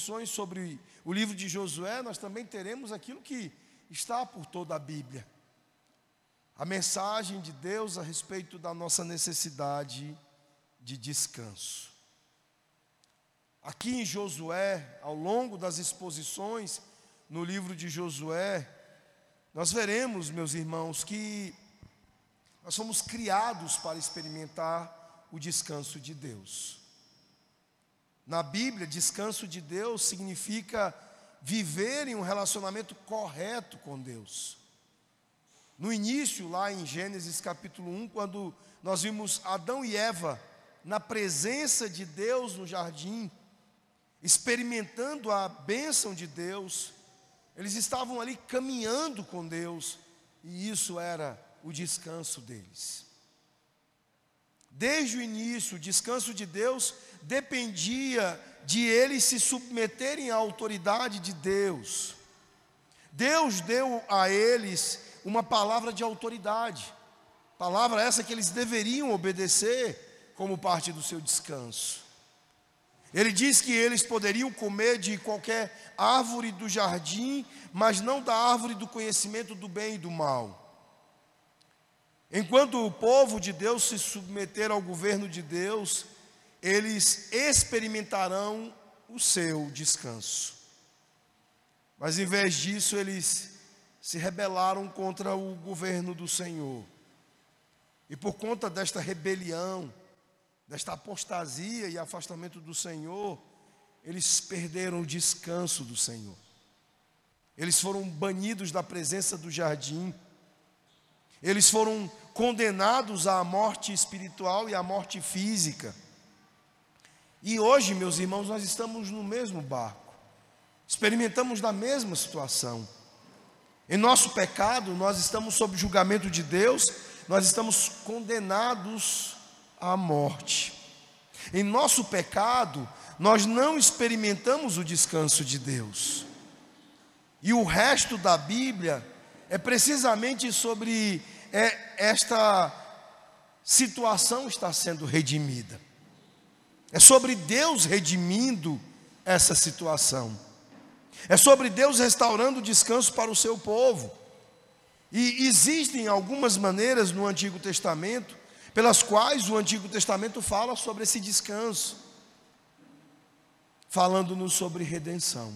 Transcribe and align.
exposições 0.00 0.30
sobre 0.30 0.80
o 1.04 1.12
livro 1.12 1.36
de 1.36 1.48
Josué, 1.48 2.00
nós 2.02 2.16
também 2.16 2.46
teremos 2.46 2.90
aquilo 2.90 3.20
que 3.20 3.52
está 3.90 4.24
por 4.24 4.46
toda 4.46 4.74
a 4.74 4.78
Bíblia. 4.78 5.26
A 6.56 6.64
mensagem 6.64 7.40
de 7.40 7.52
Deus 7.52 7.98
a 7.98 8.02
respeito 8.02 8.58
da 8.58 8.72
nossa 8.72 9.04
necessidade 9.04 10.16
de 10.80 10.96
descanso. 10.96 11.90
Aqui 13.62 14.00
em 14.00 14.04
Josué, 14.04 14.98
ao 15.02 15.14
longo 15.14 15.58
das 15.58 15.76
exposições 15.76 16.80
no 17.28 17.44
livro 17.44 17.76
de 17.76 17.88
Josué, 17.88 18.66
nós 19.52 19.70
veremos, 19.70 20.30
meus 20.30 20.54
irmãos, 20.54 21.04
que 21.04 21.54
nós 22.62 22.74
somos 22.74 23.02
criados 23.02 23.76
para 23.76 23.98
experimentar 23.98 25.26
o 25.30 25.38
descanso 25.38 26.00
de 26.00 26.14
Deus. 26.14 26.79
Na 28.30 28.44
Bíblia, 28.44 28.86
descanso 28.86 29.44
de 29.44 29.60
Deus 29.60 30.02
significa 30.02 30.94
viver 31.42 32.06
em 32.06 32.14
um 32.14 32.20
relacionamento 32.20 32.94
correto 32.94 33.76
com 33.78 33.98
Deus. 33.98 34.56
No 35.76 35.92
início, 35.92 36.48
lá 36.48 36.72
em 36.72 36.86
Gênesis 36.86 37.40
capítulo 37.40 37.90
1, 37.90 38.08
quando 38.10 38.54
nós 38.84 39.02
vimos 39.02 39.40
Adão 39.44 39.84
e 39.84 39.96
Eva 39.96 40.40
na 40.84 41.00
presença 41.00 41.90
de 41.90 42.04
Deus 42.04 42.54
no 42.54 42.68
jardim, 42.68 43.28
experimentando 44.22 45.32
a 45.32 45.48
bênção 45.48 46.14
de 46.14 46.28
Deus, 46.28 46.92
eles 47.56 47.74
estavam 47.74 48.20
ali 48.20 48.36
caminhando 48.46 49.24
com 49.24 49.44
Deus, 49.44 49.98
e 50.44 50.70
isso 50.70 51.00
era 51.00 51.36
o 51.64 51.72
descanso 51.72 52.40
deles. 52.40 53.09
Desde 54.70 55.18
o 55.18 55.22
início, 55.22 55.76
o 55.76 55.80
descanso 55.80 56.32
de 56.32 56.46
Deus 56.46 56.94
dependia 57.22 58.40
de 58.64 58.84
eles 58.84 59.24
se 59.24 59.40
submeterem 59.40 60.30
à 60.30 60.36
autoridade 60.36 61.18
de 61.18 61.32
Deus. 61.32 62.14
Deus 63.12 63.60
deu 63.60 64.02
a 64.08 64.30
eles 64.30 65.00
uma 65.24 65.42
palavra 65.42 65.92
de 65.92 66.02
autoridade, 66.02 66.92
palavra 67.58 68.00
essa 68.00 68.22
que 68.22 68.32
eles 68.32 68.50
deveriam 68.50 69.12
obedecer 69.12 70.32
como 70.36 70.56
parte 70.56 70.92
do 70.92 71.02
seu 71.02 71.20
descanso. 71.20 72.00
Ele 73.12 73.32
diz 73.32 73.60
que 73.60 73.72
eles 73.72 74.02
poderiam 74.02 74.52
comer 74.52 74.96
de 74.96 75.18
qualquer 75.18 75.92
árvore 75.98 76.52
do 76.52 76.68
jardim, 76.68 77.44
mas 77.72 78.00
não 78.00 78.22
da 78.22 78.34
árvore 78.34 78.74
do 78.74 78.86
conhecimento 78.86 79.54
do 79.54 79.68
bem 79.68 79.96
e 79.96 79.98
do 79.98 80.10
mal. 80.10 80.59
Enquanto 82.32 82.86
o 82.86 82.90
povo 82.90 83.40
de 83.40 83.52
Deus 83.52 83.84
se 83.84 83.98
submeter 83.98 84.70
ao 84.70 84.80
governo 84.80 85.28
de 85.28 85.42
Deus, 85.42 86.06
eles 86.62 87.32
experimentarão 87.32 88.72
o 89.08 89.18
seu 89.18 89.70
descanso. 89.70 90.54
Mas 91.98 92.18
em 92.18 92.24
vez 92.24 92.54
disso, 92.54 92.96
eles 92.96 93.50
se 94.00 94.16
rebelaram 94.16 94.88
contra 94.88 95.34
o 95.34 95.54
governo 95.56 96.14
do 96.14 96.26
Senhor. 96.26 96.84
E 98.08 98.16
por 98.16 98.34
conta 98.34 98.70
desta 98.70 99.00
rebelião, 99.00 99.92
desta 100.66 100.92
apostasia 100.92 101.88
e 101.88 101.98
afastamento 101.98 102.60
do 102.60 102.74
Senhor, 102.74 103.38
eles 104.04 104.40
perderam 104.40 105.02
o 105.02 105.06
descanso 105.06 105.84
do 105.84 105.96
Senhor. 105.96 106.36
Eles 107.56 107.78
foram 107.80 108.08
banidos 108.08 108.72
da 108.72 108.82
presença 108.82 109.36
do 109.36 109.50
jardim. 109.50 110.14
Eles 111.42 111.68
foram 111.68 112.10
condenados 112.40 113.26
à 113.26 113.44
morte 113.44 113.92
espiritual 113.92 114.66
e 114.66 114.74
à 114.74 114.82
morte 114.82 115.20
física. 115.20 115.94
E 117.42 117.60
hoje, 117.60 117.94
meus 117.94 118.18
irmãos, 118.18 118.48
nós 118.48 118.64
estamos 118.64 119.10
no 119.10 119.22
mesmo 119.22 119.60
barco. 119.60 120.14
Experimentamos 120.88 121.60
da 121.60 121.70
mesma 121.70 122.16
situação. 122.16 122.88
Em 123.86 123.98
nosso 123.98 124.30
pecado, 124.30 124.94
nós 124.94 125.18
estamos 125.18 125.54
sob 125.54 125.76
julgamento 125.76 126.30
de 126.30 126.42
Deus, 126.42 126.90
nós 127.28 127.44
estamos 127.44 127.90
condenados 128.06 129.36
à 129.78 129.94
morte. 129.94 130.72
Em 131.52 131.62
nosso 131.62 132.04
pecado, 132.06 132.88
nós 133.18 133.44
não 133.44 133.76
experimentamos 133.76 134.78
o 134.78 134.84
descanso 134.84 135.44
de 135.44 135.58
Deus. 135.58 136.24
E 137.42 137.52
o 137.52 137.64
resto 137.64 138.16
da 138.16 138.38
Bíblia 138.38 139.06
é 139.50 139.58
precisamente 139.58 140.50
sobre 140.54 141.22
é, 141.52 141.94
esta 141.96 142.72
situação 143.64 144.48
está 144.48 144.72
sendo 144.72 145.04
redimida. 145.04 145.80
É 146.92 146.98
sobre 146.98 147.34
Deus 147.34 147.84
redimindo 147.84 148.80
essa 149.24 149.54
situação. 149.54 150.36
É 151.28 151.36
sobre 151.36 151.70
Deus 151.70 151.98
restaurando 151.98 152.58
o 152.58 152.62
descanso 152.62 153.12
para 153.12 153.30
o 153.30 153.36
seu 153.36 153.56
povo. 153.58 154.10
E 155.12 155.46
existem 155.46 156.06
algumas 156.06 156.56
maneiras 156.56 157.12
no 157.12 157.26
Antigo 157.26 157.58
Testamento 157.58 158.36
pelas 158.72 159.02
quais 159.02 159.48
o 159.48 159.56
Antigo 159.56 159.88
Testamento 159.88 160.40
fala 160.40 160.76
sobre 160.76 161.02
esse 161.02 161.18
descanso, 161.18 161.96
falando-nos 163.88 164.52
sobre 164.52 164.84
redenção. 164.84 165.52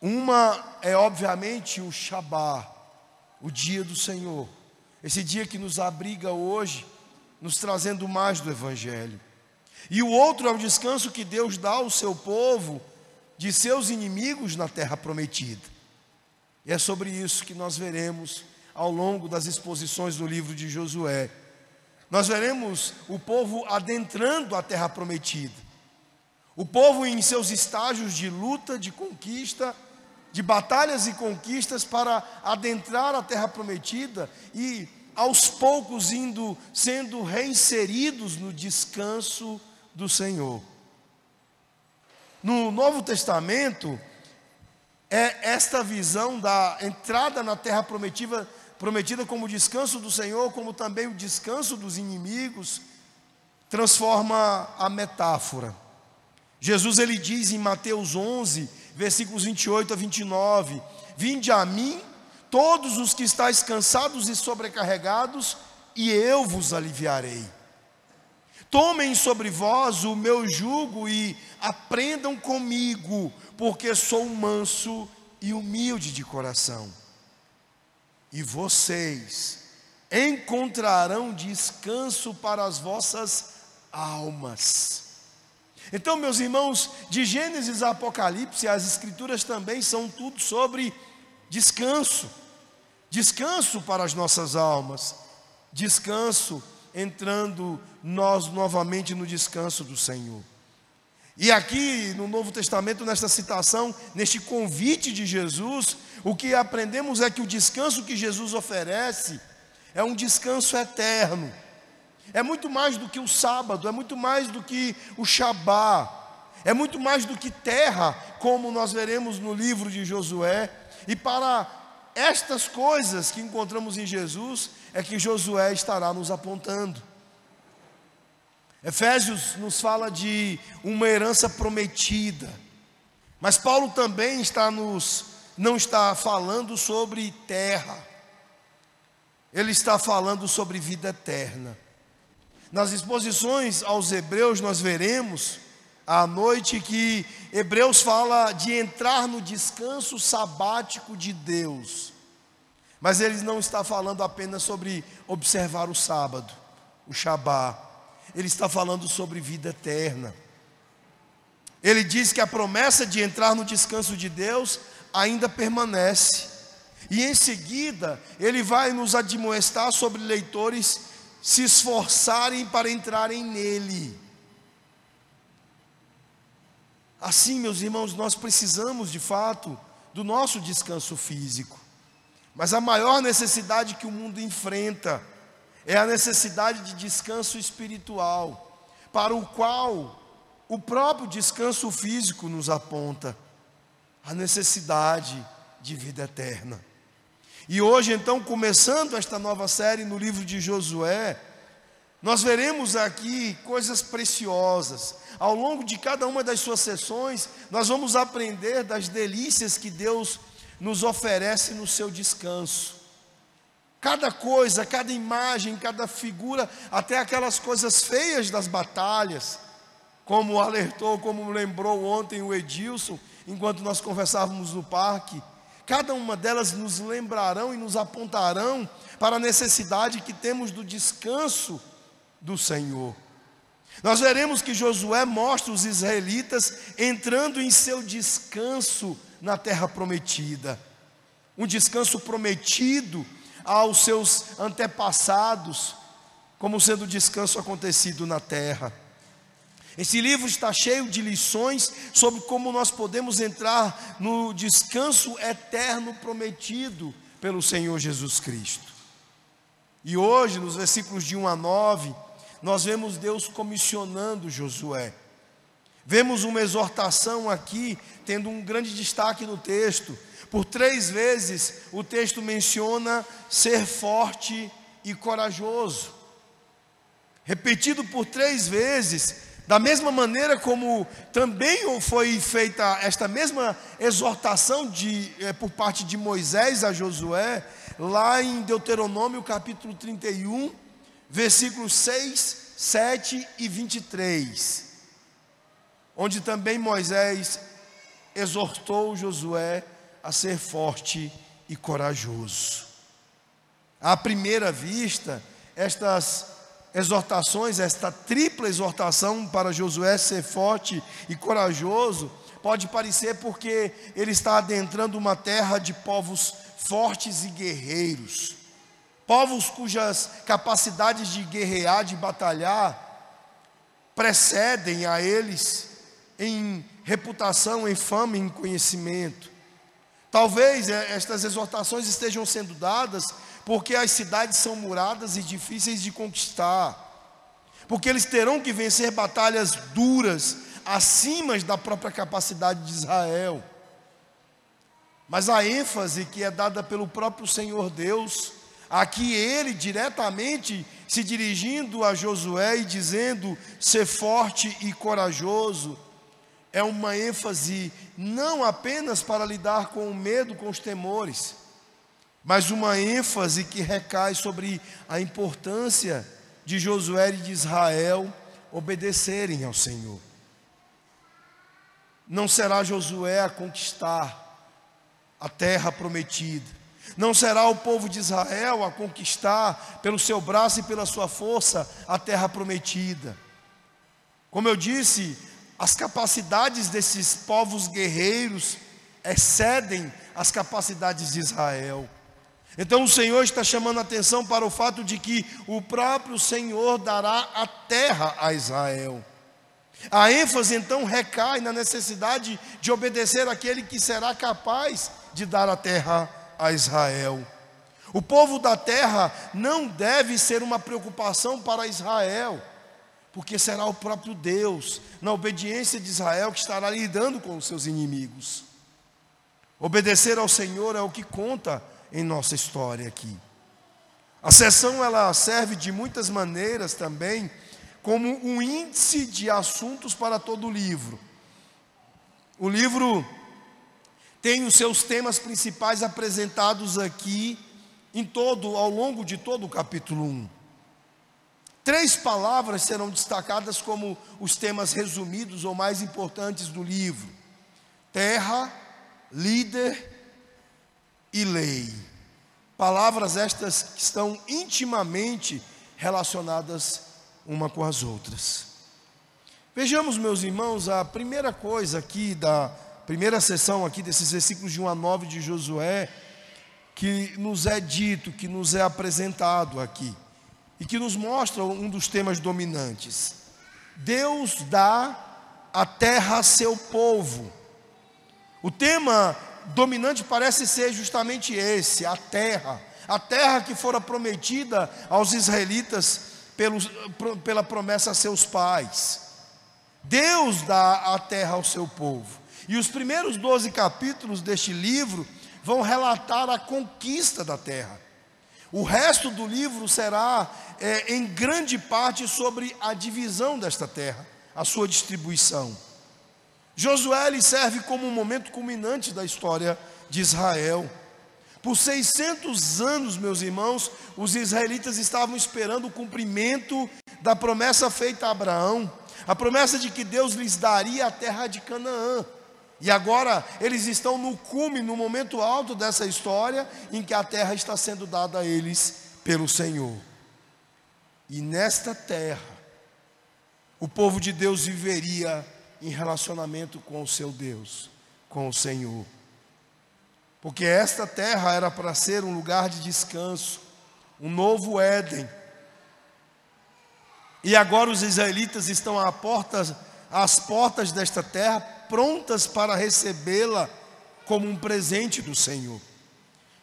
Uma 0.00 0.78
é 0.82 0.96
obviamente 0.96 1.80
o 1.80 1.90
Shabá, 1.90 2.73
o 3.44 3.50
dia 3.50 3.84
do 3.84 3.94
Senhor, 3.94 4.48
esse 5.02 5.22
dia 5.22 5.46
que 5.46 5.58
nos 5.58 5.78
abriga 5.78 6.32
hoje, 6.32 6.86
nos 7.42 7.58
trazendo 7.58 8.08
mais 8.08 8.40
do 8.40 8.50
Evangelho. 8.50 9.20
E 9.90 10.02
o 10.02 10.08
outro 10.08 10.48
é 10.48 10.50
o 10.50 10.56
descanso 10.56 11.10
que 11.10 11.26
Deus 11.26 11.58
dá 11.58 11.72
ao 11.72 11.90
seu 11.90 12.14
povo 12.14 12.80
de 13.36 13.52
seus 13.52 13.90
inimigos 13.90 14.56
na 14.56 14.66
terra 14.66 14.96
prometida. 14.96 15.60
E 16.64 16.72
é 16.72 16.78
sobre 16.78 17.10
isso 17.10 17.44
que 17.44 17.52
nós 17.52 17.76
veremos 17.76 18.44
ao 18.74 18.90
longo 18.90 19.28
das 19.28 19.44
exposições 19.44 20.16
do 20.16 20.26
livro 20.26 20.54
de 20.54 20.70
Josué. 20.70 21.28
Nós 22.10 22.28
veremos 22.28 22.94
o 23.10 23.18
povo 23.18 23.66
adentrando 23.68 24.56
a 24.56 24.62
terra 24.62 24.88
prometida. 24.88 25.52
O 26.56 26.64
povo 26.64 27.04
em 27.04 27.20
seus 27.20 27.50
estágios 27.50 28.14
de 28.14 28.30
luta, 28.30 28.78
de 28.78 28.90
conquista, 28.90 29.76
de 30.34 30.42
batalhas 30.42 31.06
e 31.06 31.12
conquistas 31.12 31.84
para 31.84 32.20
adentrar 32.42 33.14
a 33.14 33.22
terra 33.22 33.46
prometida 33.46 34.28
e 34.52 34.88
aos 35.14 35.48
poucos 35.48 36.10
indo 36.10 36.58
sendo 36.72 37.22
reinseridos 37.22 38.36
no 38.36 38.52
descanso 38.52 39.60
do 39.94 40.08
Senhor. 40.08 40.60
No 42.42 42.72
Novo 42.72 43.00
Testamento, 43.00 43.96
é 45.08 45.52
esta 45.52 45.84
visão 45.84 46.40
da 46.40 46.78
entrada 46.80 47.40
na 47.40 47.54
terra 47.54 47.84
prometida 47.84 48.48
prometida 48.76 49.24
como 49.24 49.48
descanso 49.48 50.00
do 50.00 50.10
Senhor, 50.10 50.52
como 50.52 50.72
também 50.72 51.06
o 51.06 51.14
descanso 51.14 51.76
dos 51.76 51.96
inimigos, 51.96 52.80
transforma 53.70 54.68
a 54.76 54.90
metáfora. 54.90 55.72
Jesus 56.58 56.98
ele 56.98 57.16
diz 57.16 57.52
em 57.52 57.58
Mateus 57.58 58.16
11, 58.16 58.68
versículos 58.94 59.44
28 59.44 59.92
a 59.92 59.96
29: 59.96 60.80
Vinde 61.16 61.50
a 61.52 61.64
mim, 61.64 62.00
todos 62.50 62.98
os 62.98 63.14
que 63.14 63.22
estáis 63.22 63.62
cansados 63.62 64.28
e 64.28 64.36
sobrecarregados, 64.36 65.56
e 65.94 66.10
eu 66.10 66.44
vos 66.44 66.72
aliviarei. 66.72 67.44
Tomem 68.70 69.14
sobre 69.14 69.50
vós 69.50 70.04
o 70.04 70.16
meu 70.16 70.48
jugo 70.48 71.08
e 71.08 71.36
aprendam 71.60 72.36
comigo, 72.36 73.32
porque 73.56 73.94
sou 73.94 74.26
manso 74.26 75.08
e 75.40 75.52
humilde 75.52 76.12
de 76.12 76.24
coração 76.24 76.90
e 78.34 78.42
vocês 78.42 79.60
encontrarão 80.10 81.32
descanso 81.32 82.34
para 82.34 82.64
as 82.64 82.78
vossas 82.80 83.50
almas. 83.92 85.03
Então, 85.94 86.16
meus 86.16 86.40
irmãos, 86.40 86.90
de 87.08 87.24
Gênesis 87.24 87.80
a 87.80 87.90
Apocalipse, 87.90 88.66
as 88.66 88.84
Escrituras 88.84 89.44
também 89.44 89.80
são 89.80 90.08
tudo 90.08 90.40
sobre 90.40 90.92
descanso. 91.48 92.28
Descanso 93.08 93.80
para 93.80 94.02
as 94.02 94.12
nossas 94.12 94.56
almas. 94.56 95.14
Descanso 95.72 96.60
entrando 96.92 97.80
nós 98.02 98.48
novamente 98.48 99.14
no 99.14 99.24
descanso 99.24 99.84
do 99.84 99.96
Senhor. 99.96 100.42
E 101.36 101.52
aqui 101.52 102.12
no 102.16 102.26
Novo 102.26 102.50
Testamento, 102.50 103.04
nesta 103.04 103.28
citação, 103.28 103.94
neste 104.16 104.40
convite 104.40 105.12
de 105.12 105.24
Jesus, 105.24 105.96
o 106.24 106.34
que 106.34 106.54
aprendemos 106.54 107.20
é 107.20 107.30
que 107.30 107.40
o 107.40 107.46
descanso 107.46 108.02
que 108.02 108.16
Jesus 108.16 108.52
oferece 108.52 109.40
é 109.94 110.02
um 110.02 110.12
descanso 110.12 110.76
eterno. 110.76 111.52
É 112.32 112.42
muito 112.42 112.68
mais 112.68 112.96
do 112.96 113.08
que 113.08 113.20
o 113.20 113.28
sábado, 113.28 113.88
é 113.88 113.92
muito 113.92 114.16
mais 114.16 114.48
do 114.48 114.62
que 114.62 114.96
o 115.16 115.24
Shabá, 115.24 116.10
é 116.64 116.72
muito 116.72 116.98
mais 116.98 117.24
do 117.24 117.36
que 117.36 117.50
terra, 117.50 118.12
como 118.38 118.72
nós 118.72 118.92
veremos 118.92 119.38
no 119.38 119.54
livro 119.54 119.90
de 119.90 120.04
Josué. 120.04 120.70
E 121.06 121.14
para 121.14 121.66
estas 122.14 122.66
coisas 122.66 123.30
que 123.30 123.40
encontramos 123.40 123.98
em 123.98 124.06
Jesus, 124.06 124.70
é 124.92 125.02
que 125.02 125.18
Josué 125.18 125.72
estará 125.72 126.12
nos 126.12 126.30
apontando. 126.30 127.02
Efésios 128.82 129.56
nos 129.56 129.80
fala 129.80 130.10
de 130.10 130.58
uma 130.82 131.06
herança 131.08 131.48
prometida. 131.48 132.50
Mas 133.40 133.58
Paulo 133.58 133.90
também 133.90 134.40
está 134.40 134.70
nos 134.70 135.34
não 135.56 135.76
está 135.76 136.14
falando 136.14 136.76
sobre 136.76 137.30
terra. 137.46 137.96
Ele 139.52 139.70
está 139.70 139.98
falando 139.98 140.48
sobre 140.48 140.80
vida 140.80 141.10
eterna. 141.10 141.78
Nas 142.74 142.90
exposições 142.90 143.84
aos 143.84 144.10
Hebreus 144.10 144.60
nós 144.60 144.80
veremos 144.80 145.60
à 146.04 146.26
noite 146.26 146.80
que 146.80 147.24
Hebreus 147.52 148.02
fala 148.02 148.50
de 148.50 148.72
entrar 148.72 149.28
no 149.28 149.40
descanso 149.40 150.18
sabático 150.18 151.16
de 151.16 151.32
Deus. 151.32 152.12
Mas 153.00 153.20
ele 153.20 153.40
não 153.42 153.60
está 153.60 153.84
falando 153.84 154.24
apenas 154.24 154.64
sobre 154.64 155.04
observar 155.28 155.88
o 155.88 155.94
sábado, 155.94 156.52
o 157.06 157.14
Shabá. 157.14 157.78
Ele 158.34 158.48
está 158.48 158.68
falando 158.68 159.08
sobre 159.08 159.38
vida 159.38 159.68
eterna. 159.68 160.34
Ele 161.80 162.02
diz 162.02 162.32
que 162.32 162.40
a 162.40 162.46
promessa 162.46 163.06
de 163.06 163.22
entrar 163.22 163.54
no 163.54 163.64
descanso 163.64 164.16
de 164.16 164.28
Deus 164.28 164.80
ainda 165.12 165.48
permanece. 165.48 166.48
E 167.08 167.22
em 167.22 167.36
seguida, 167.36 168.20
ele 168.40 168.64
vai 168.64 168.92
nos 168.92 169.14
admoestar 169.14 169.92
sobre 169.92 170.20
leitores 170.20 171.13
se 171.44 171.62
esforçarem 171.62 172.64
para 172.64 172.90
entrarem 172.90 173.44
nele. 173.44 174.18
Assim, 177.20 177.60
meus 177.60 177.82
irmãos, 177.82 178.14
nós 178.14 178.34
precisamos 178.34 179.12
de 179.12 179.18
fato 179.20 179.78
do 180.14 180.24
nosso 180.24 180.58
descanso 180.58 181.18
físico. 181.18 181.78
Mas 182.54 182.72
a 182.72 182.80
maior 182.80 183.20
necessidade 183.20 183.96
que 183.96 184.06
o 184.06 184.10
mundo 184.10 184.40
enfrenta 184.40 185.22
é 185.84 185.98
a 185.98 186.06
necessidade 186.06 186.80
de 186.80 186.94
descanso 186.94 187.58
espiritual, 187.58 188.88
para 189.12 189.34
o 189.34 189.44
qual 189.44 190.18
o 190.66 190.78
próprio 190.78 191.28
descanso 191.28 191.90
físico 191.90 192.48
nos 192.48 192.70
aponta 192.70 193.36
a 194.24 194.32
necessidade 194.32 195.46
de 195.82 195.94
vida 195.94 196.22
eterna. 196.22 196.82
E 197.68 197.80
hoje, 197.80 198.12
então, 198.12 198.40
começando 198.40 199.16
esta 199.16 199.38
nova 199.38 199.66
série 199.68 200.04
no 200.04 200.18
livro 200.18 200.44
de 200.44 200.60
Josué, 200.60 201.38
nós 202.20 202.42
veremos 202.42 202.94
aqui 202.94 203.54
coisas 203.64 204.02
preciosas. 204.02 205.16
Ao 205.38 205.54
longo 205.54 205.82
de 205.82 205.98
cada 205.98 206.26
uma 206.26 206.44
das 206.44 206.60
suas 206.60 206.80
sessões, 206.80 207.48
nós 207.70 207.88
vamos 207.88 208.16
aprender 208.16 208.82
das 208.82 209.08
delícias 209.08 209.78
que 209.78 209.90
Deus 209.90 210.38
nos 210.78 211.02
oferece 211.02 211.72
no 211.72 211.86
seu 211.86 212.10
descanso. 212.10 212.96
Cada 213.98 214.30
coisa, 214.30 214.84
cada 214.84 215.10
imagem, 215.10 215.76
cada 215.76 216.06
figura, 216.06 216.68
até 216.90 217.18
aquelas 217.18 217.58
coisas 217.58 218.02
feias 218.04 218.50
das 218.50 218.66
batalhas, 218.66 219.58
como 220.26 220.60
alertou, 220.60 221.18
como 221.18 221.50
lembrou 221.50 222.04
ontem 222.04 222.42
o 222.42 222.52
Edilson, 222.52 223.18
enquanto 223.46 223.82
nós 223.82 224.02
conversávamos 224.02 224.72
no 224.72 224.82
parque, 224.82 225.42
cada 225.86 226.14
uma 226.14 226.36
delas 226.36 226.72
nos 226.72 226.98
lembrarão 226.98 227.74
e 227.74 227.76
nos 227.76 227.96
apontarão 227.96 228.88
para 229.18 229.36
a 229.36 229.40
necessidade 229.40 230.20
que 230.20 230.32
temos 230.32 230.70
do 230.70 230.84
descanso 230.84 231.80
do 232.40 232.56
Senhor. 232.56 233.14
Nós 234.02 234.20
veremos 234.20 234.60
que 234.60 234.74
Josué 234.74 235.24
mostra 235.24 235.72
os 235.72 235.84
israelitas 235.84 236.94
entrando 236.98 237.60
em 237.60 237.70
seu 237.70 238.02
descanso 238.02 239.16
na 239.40 239.56
terra 239.56 239.86
prometida. 239.86 240.78
Um 241.56 241.66
descanso 241.66 242.18
prometido 242.18 243.24
aos 243.64 244.04
seus 244.04 244.58
antepassados, 244.58 245.94
como 246.58 246.80
sendo 246.80 247.06
descanso 247.06 247.58
acontecido 247.58 248.26
na 248.26 248.40
terra. 248.40 248.92
Esse 249.96 250.20
livro 250.20 250.46
está 250.46 250.72
cheio 250.72 251.08
de 251.08 251.22
lições 251.22 251.92
sobre 252.12 252.40
como 252.42 252.72
nós 252.72 252.90
podemos 252.90 253.40
entrar 253.40 254.16
no 254.18 254.52
descanso 254.52 255.38
eterno 255.38 256.12
prometido 256.14 257.14
pelo 257.40 257.62
Senhor 257.62 257.98
Jesus 257.98 258.40
Cristo. 258.40 258.92
E 260.04 260.16
hoje, 260.16 260.58
nos 260.58 260.76
versículos 260.76 261.24
de 261.24 261.36
1 261.36 261.46
a 261.46 261.54
9, 261.54 262.14
nós 262.60 262.84
vemos 262.84 263.16
Deus 263.16 263.46
comissionando 263.46 264.50
Josué. 264.50 265.14
Vemos 266.04 266.44
uma 266.44 266.60
exortação 266.60 267.48
aqui, 267.48 267.98
tendo 268.26 268.50
um 268.50 268.62
grande 268.62 268.94
destaque 268.94 269.46
no 269.46 269.56
texto. 269.56 270.16
Por 270.50 270.64
três 270.64 271.08
vezes 271.08 271.82
o 271.92 272.04
texto 272.04 272.42
menciona 272.42 273.24
ser 273.48 273.86
forte 273.86 274.70
e 275.04 275.14
corajoso. 275.14 276.12
Repetido 277.44 278.04
por 278.04 278.26
três 278.26 278.68
vezes, 278.68 279.36
da 279.66 279.78
mesma 279.78 280.10
maneira 280.10 280.58
como 280.58 281.06
também 281.32 282.00
foi 282.00 282.38
feita 282.38 282.98
esta 283.00 283.26
mesma 283.26 283.76
exortação 283.98 284.86
de, 284.86 285.32
é, 285.40 285.52
por 285.52 285.70
parte 285.70 286.04
de 286.04 286.16
Moisés 286.16 286.84
a 286.84 286.92
Josué, 286.92 287.66
lá 287.98 288.42
em 288.42 288.62
Deuteronômio 288.62 289.42
capítulo 289.42 289.94
31, 289.94 290.74
versículos 291.30 291.94
6, 291.94 292.74
7 292.76 293.48
e 293.58 293.66
23, 293.66 294.84
onde 296.14 296.42
também 296.42 296.78
Moisés 296.78 297.58
exortou 298.34 299.16
Josué 299.16 299.82
a 300.22 300.30
ser 300.30 300.58
forte 300.58 301.32
e 301.68 301.74
corajoso. 301.74 302.84
À 303.98 304.14
primeira 304.14 304.70
vista, 304.70 305.42
estas 305.74 306.53
exortações, 306.94 307.80
esta 307.80 308.12
tripla 308.12 308.68
exortação 308.68 309.46
para 309.46 309.72
Josué 309.72 310.16
ser 310.16 310.42
forte 310.42 311.02
e 311.28 311.34
corajoso, 311.34 312.30
pode 312.62 312.86
parecer 312.86 313.34
porque 313.36 313.92
ele 314.14 314.30
está 314.30 314.58
adentrando 314.58 315.18
uma 315.18 315.34
terra 315.34 315.78
de 315.78 315.92
povos 315.92 316.54
fortes 316.78 317.44
e 317.44 317.48
guerreiros. 317.48 318.54
Povos 319.26 319.68
cujas 319.70 320.30
capacidades 320.46 321.28
de 321.28 321.42
guerrear, 321.42 322.04
de 322.04 322.14
batalhar, 322.14 323.00
precedem 324.14 325.06
a 325.06 325.20
eles 325.20 325.88
em 326.38 326.84
reputação, 327.02 327.88
em 327.88 327.94
fama, 327.94 328.36
em 328.36 328.48
conhecimento. 328.48 329.50
Talvez 330.30 330.88
eh, 330.88 331.12
estas 331.12 331.44
exortações 331.44 332.06
estejam 332.06 332.44
sendo 332.44 332.74
dadas 332.74 333.24
porque 333.64 333.94
as 333.94 334.10
cidades 334.10 334.58
são 334.58 334.76
muradas 334.76 335.36
e 335.36 335.42
difíceis 335.42 336.02
de 336.02 336.10
conquistar, 336.10 337.00
porque 337.88 338.08
eles 338.08 338.24
terão 338.24 338.60
que 338.60 338.72
vencer 338.72 339.10
batalhas 339.10 339.72
duras, 339.94 340.58
acima 340.84 341.58
da 341.60 341.78
própria 341.78 342.10
capacidade 342.10 342.84
de 342.84 342.92
Israel. 342.92 343.62
Mas 345.28 345.48
a 345.48 345.66
ênfase 345.66 346.24
que 346.26 346.42
é 346.42 346.50
dada 346.50 346.82
pelo 346.82 347.08
próprio 347.08 347.46
Senhor 347.46 347.88
Deus 347.90 348.52
Aqui 348.94 349.34
ele 349.34 349.72
diretamente 349.72 350.86
se 351.08 351.24
dirigindo 351.24 352.04
a 352.04 352.14
Josué 352.14 352.76
e 352.76 352.84
dizendo: 352.84 353.58
ser 353.80 354.06
forte 354.06 354.76
e 354.82 354.92
corajoso, 354.92 355.98
é 356.72 356.80
uma 356.80 357.16
ênfase 357.16 357.92
não 358.16 358.62
apenas 358.62 359.22
para 359.22 359.44
lidar 359.44 359.88
com 359.88 360.08
o 360.08 360.14
medo, 360.14 360.54
com 360.54 360.68
os 360.68 360.78
temores, 360.78 361.56
mas 362.44 362.70
uma 362.70 362.98
ênfase 362.98 363.64
que 363.64 363.80
recai 363.80 364.34
sobre 364.34 364.78
a 365.08 365.18
importância 365.18 366.26
de 366.64 366.78
Josué 366.78 367.30
e 367.30 367.38
de 367.38 367.52
Israel 367.52 368.30
obedecerem 368.70 369.64
ao 369.64 369.72
Senhor. 369.72 370.20
Não 372.28 372.46
será 372.46 372.84
Josué 372.84 373.40
a 373.40 373.48
conquistar 373.48 374.42
a 375.40 375.48
terra 375.48 375.90
prometida, 375.90 376.64
não 377.16 377.32
será 377.32 377.68
o 377.68 377.76
povo 377.76 378.08
de 378.08 378.18
Israel 378.18 378.84
a 378.84 378.90
conquistar 378.90 380.00
pelo 380.02 380.18
seu 380.18 380.40
braço 380.40 380.80
e 380.80 380.84
pela 380.84 381.06
sua 381.06 381.28
força 381.28 381.88
a 382.06 382.18
terra 382.18 382.48
prometida. 382.48 383.36
Como 384.50 384.68
eu 384.68 384.76
disse, 384.76 385.36
as 385.78 385.94
capacidades 385.94 386.88
desses 386.88 387.34
povos 387.34 387.88
guerreiros 387.88 388.78
excedem 389.22 390.12
as 390.34 390.50
capacidades 390.50 391.32
de 391.32 391.40
Israel. 391.40 392.08
Então 392.76 393.04
o 393.04 393.08
Senhor 393.08 393.44
está 393.44 393.62
chamando 393.62 393.98
a 393.98 394.02
atenção 394.02 394.44
para 394.44 394.64
o 394.64 394.70
fato 394.70 395.04
de 395.04 395.18
que 395.18 395.46
o 395.66 395.80
próprio 395.80 396.38
Senhor 396.38 396.98
dará 396.98 397.48
a 397.54 397.66
terra 397.66 398.34
a 398.38 398.52
Israel. 398.52 399.24
A 400.10 400.30
ênfase 400.30 400.74
então 400.74 401.04
recai 401.04 401.60
na 401.60 401.72
necessidade 401.72 402.58
de 402.80 402.90
obedecer 402.92 403.48
aquele 403.48 403.82
que 403.82 404.00
será 404.00 404.34
capaz 404.34 405.10
de 405.32 405.46
dar 405.46 405.68
a 405.68 405.76
terra 405.76 406.28
a 406.58 406.72
Israel. 406.72 407.46
O 408.12 408.20
povo 408.20 408.58
da 408.58 408.76
terra 408.76 409.32
não 409.52 409.86
deve 409.86 410.36
ser 410.36 410.62
uma 410.62 410.78
preocupação 410.78 411.60
para 411.60 411.86
Israel, 411.86 412.60
porque 413.32 413.58
será 413.58 413.84
o 413.86 413.94
próprio 413.94 414.34
Deus, 414.34 415.00
na 415.20 415.32
obediência 415.32 415.98
de 415.98 416.08
Israel, 416.08 416.52
que 416.52 416.60
estará 416.60 416.90
lidando 416.90 417.40
com 417.40 417.56
os 417.56 417.66
seus 417.66 417.86
inimigos. 417.86 418.64
Obedecer 419.80 420.38
ao 420.38 420.48
Senhor 420.48 420.94
é 420.94 421.00
o 421.00 421.10
que 421.10 421.24
conta 421.24 421.82
em 422.14 422.22
nossa 422.22 422.54
história 422.54 423.08
aqui. 423.08 423.36
A 424.40 424.52
sessão 424.52 425.04
ela 425.04 425.34
serve 425.34 425.74
de 425.74 425.90
muitas 425.90 426.30
maneiras 426.30 426.94
também 426.94 427.50
como 428.02 428.28
um 428.46 428.62
índice 428.62 429.26
de 429.26 429.50
assuntos 429.50 430.14
para 430.14 430.38
todo 430.38 430.68
o 430.68 430.70
livro. 430.70 431.18
O 432.56 432.68
livro 432.68 433.26
tem 434.40 434.64
os 434.64 434.76
seus 434.76 435.02
temas 435.02 435.40
principais 435.40 436.04
apresentados 436.04 436.98
aqui 436.98 437.58
em 438.14 438.24
todo 438.24 438.76
ao 438.76 438.90
longo 438.90 439.24
de 439.24 439.36
todo 439.36 439.66
o 439.66 439.68
capítulo 439.68 440.24
1. 440.24 440.48
Três 441.82 442.14
palavras 442.14 442.82
serão 442.82 443.10
destacadas 443.10 443.82
como 443.82 444.16
os 444.38 444.54
temas 444.54 444.92
resumidos 444.92 445.64
ou 445.64 445.74
mais 445.74 446.00
importantes 446.00 446.68
do 446.68 446.82
livro: 446.82 447.28
terra, 448.12 448.72
líder 449.32 450.13
e 451.34 451.44
lei. 451.44 451.92
Palavras 452.78 453.36
estas 453.36 453.82
que 453.82 454.00
estão 454.00 454.40
intimamente 454.48 455.60
relacionadas 455.96 457.02
uma 457.44 457.68
com 457.68 457.82
as 457.82 458.04
outras. 458.04 458.66
Vejamos, 459.74 460.16
meus 460.16 460.44
irmãos, 460.44 460.88
a 460.88 461.04
primeira 461.04 461.52
coisa 461.52 461.98
aqui 461.98 462.36
da 462.36 462.68
primeira 463.04 463.40
sessão 463.40 463.84
aqui 463.84 464.00
desses 464.02 464.30
versículos 464.30 464.72
de 464.72 464.80
1 464.80 464.88
a 464.88 464.94
9 464.94 465.26
de 465.26 465.40
Josué, 465.40 466.08
que 466.94 467.34
nos 467.36 467.66
é 467.66 467.80
dito, 467.80 468.30
que 468.30 468.46
nos 468.46 468.74
é 468.74 468.82
apresentado 468.82 469.80
aqui 469.80 470.14
e 470.78 470.84
que 470.84 470.98
nos 470.98 471.16
mostra 471.16 471.64
um 471.64 471.90
dos 471.90 472.06
temas 472.06 472.38
dominantes. 472.38 473.34
Deus 473.96 474.62
dá 474.70 475.18
a 475.72 475.84
terra 475.84 476.38
a 476.38 476.42
seu 476.44 476.76
povo. 476.76 477.52
O 478.62 478.70
tema 478.70 479.36
dominante 479.68 480.24
parece 480.24 480.66
ser 480.66 480.92
justamente 480.92 481.54
esse, 481.54 482.04
a 482.04 482.16
terra. 482.16 482.80
A 483.06 483.18
terra 483.18 483.60
que 483.60 483.74
fora 483.74 484.00
prometida 484.00 484.90
aos 485.10 485.32
israelitas 485.32 486.20
pelos, 486.56 486.90
pela 487.42 487.62
promessa 487.62 488.10
a 488.10 488.14
seus 488.14 488.44
pais. 488.44 489.20
Deus 490.04 490.62
dá 490.62 491.14
a 491.14 491.18
terra 491.18 491.54
ao 491.54 491.64
seu 491.64 491.86
povo. 491.86 492.40
E 492.68 492.76
os 492.76 492.88
primeiros 492.88 493.36
12 493.36 493.70
capítulos 493.70 494.40
deste 494.40 494.72
livro 494.72 495.26
vão 495.62 495.80
relatar 495.80 496.48
a 496.48 496.58
conquista 496.58 497.44
da 497.44 497.58
terra. 497.58 498.00
O 498.72 498.82
resto 498.82 499.30
do 499.30 499.46
livro 499.46 499.86
será, 499.88 500.50
é, 500.80 501.14
em 501.14 501.26
grande 501.26 501.78
parte, 501.78 502.26
sobre 502.26 502.74
a 502.80 502.92
divisão 502.92 503.58
desta 503.58 503.86
terra, 503.86 504.26
a 504.54 504.64
sua 504.64 504.88
distribuição. 504.88 505.76
Josué 506.76 507.40
serve 507.40 507.80
como 507.80 508.06
um 508.06 508.10
momento 508.10 508.50
culminante 508.50 509.12
da 509.12 509.24
história 509.24 509.78
de 510.10 510.20
Israel. 510.20 510.90
Por 511.62 511.76
600 511.76 512.80
anos, 512.80 513.16
meus 513.16 513.40
irmãos, 513.40 513.90
os 514.16 514.34
israelitas 514.34 514.98
estavam 514.98 515.36
esperando 515.36 515.86
o 515.86 515.90
cumprimento 515.90 516.90
da 517.22 517.34
promessa 517.34 517.88
feita 517.88 518.26
a 518.26 518.32
Abraão, 518.32 518.92
a 519.26 519.34
promessa 519.34 519.78
de 519.78 519.90
que 519.90 520.04
Deus 520.04 520.34
lhes 520.34 520.56
daria 520.56 521.06
a 521.06 521.10
terra 521.10 521.46
de 521.46 521.60
Canaã. 521.60 522.24
E 522.80 522.90
agora 522.90 523.42
eles 523.60 523.86
estão 523.86 524.18
no 524.18 524.36
cume, 524.36 524.82
no 524.82 524.96
momento 524.96 525.40
alto 525.40 525.74
dessa 525.74 526.04
história, 526.04 526.68
em 526.92 527.02
que 527.02 527.14
a 527.14 527.24
terra 527.24 527.54
está 527.54 527.76
sendo 527.76 528.06
dada 528.06 528.40
a 528.40 528.44
eles 528.44 528.96
pelo 529.22 529.48
Senhor. 529.48 529.96
E 531.30 531.40
nesta 531.40 531.94
terra, 531.94 532.54
o 533.80 533.88
povo 533.88 534.20
de 534.20 534.32
Deus 534.32 534.66
viveria 534.66 535.46
em 535.84 535.90
relacionamento 535.90 536.78
com 536.80 537.02
o 537.02 537.06
seu 537.06 537.30
Deus, 537.30 537.90
com 538.30 538.48
o 538.48 538.52
Senhor. 538.52 539.04
Porque 540.40 540.64
esta 540.64 541.06
terra 541.06 541.52
era 541.52 541.70
para 541.70 541.94
ser 541.94 542.24
um 542.24 542.34
lugar 542.34 542.70
de 542.70 542.80
descanso, 542.80 543.60
um 544.18 544.30
novo 544.30 544.80
Éden. 544.80 545.28
E 547.42 547.54
agora 547.54 547.90
os 547.90 548.02
israelitas 548.02 548.70
estão 548.70 548.98
à 548.98 549.12
porta, 549.12 549.76
às 550.10 550.40
portas 550.40 550.90
desta 550.90 551.22
terra 551.22 551.60
prontas 551.60 552.46
para 552.46 552.74
recebê-la 552.74 553.68
como 554.24 554.48
um 554.48 554.56
presente 554.56 555.20
do 555.20 555.34
Senhor. 555.34 555.78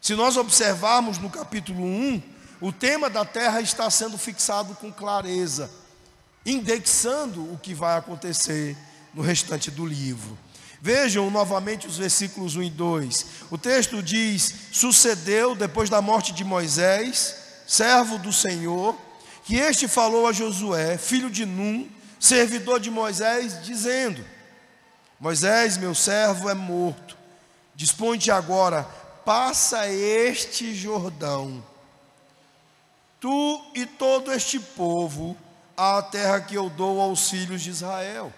Se 0.01 0.15
nós 0.15 0.35
observarmos 0.35 1.19
no 1.19 1.29
capítulo 1.29 1.83
1, 1.83 2.23
o 2.59 2.73
tema 2.73 3.07
da 3.07 3.23
terra 3.23 3.61
está 3.61 3.87
sendo 3.91 4.17
fixado 4.17 4.73
com 4.73 4.91
clareza, 4.91 5.69
indexando 6.43 7.53
o 7.53 7.59
que 7.59 7.75
vai 7.75 7.99
acontecer 7.99 8.75
no 9.13 9.21
restante 9.21 9.69
do 9.69 9.85
livro. 9.85 10.37
Vejam 10.81 11.29
novamente 11.29 11.85
os 11.85 11.97
versículos 11.97 12.55
1 12.55 12.63
e 12.63 12.69
2. 12.69 13.25
O 13.51 13.57
texto 13.57 14.01
diz: 14.01 14.53
Sucedeu 14.71 15.55
depois 15.55 15.89
da 15.89 16.01
morte 16.01 16.33
de 16.33 16.43
Moisés, 16.43 17.35
servo 17.67 18.17
do 18.17 18.33
Senhor, 18.33 18.95
que 19.43 19.57
este 19.57 19.87
falou 19.87 20.27
a 20.27 20.33
Josué, 20.33 20.97
filho 20.97 21.29
de 21.29 21.45
Num, 21.45 21.87
servidor 22.19 22.79
de 22.79 22.89
Moisés, 22.89 23.63
dizendo: 23.63 24.25
Moisés, 25.19 25.77
meu 25.77 25.93
servo, 25.93 26.49
é 26.49 26.55
morto. 26.55 27.15
Dispõe-te 27.75 28.31
agora, 28.31 28.83
passa 29.23 29.87
este 29.87 30.73
Jordão, 30.73 31.63
tu 33.19 33.63
e 33.75 33.85
todo 33.85 34.31
este 34.31 34.59
povo, 34.59 35.37
à 35.77 36.01
terra 36.01 36.41
que 36.41 36.55
eu 36.55 36.69
dou 36.71 36.99
aos 36.99 37.29
filhos 37.29 37.61
de 37.61 37.69
Israel. 37.69 38.33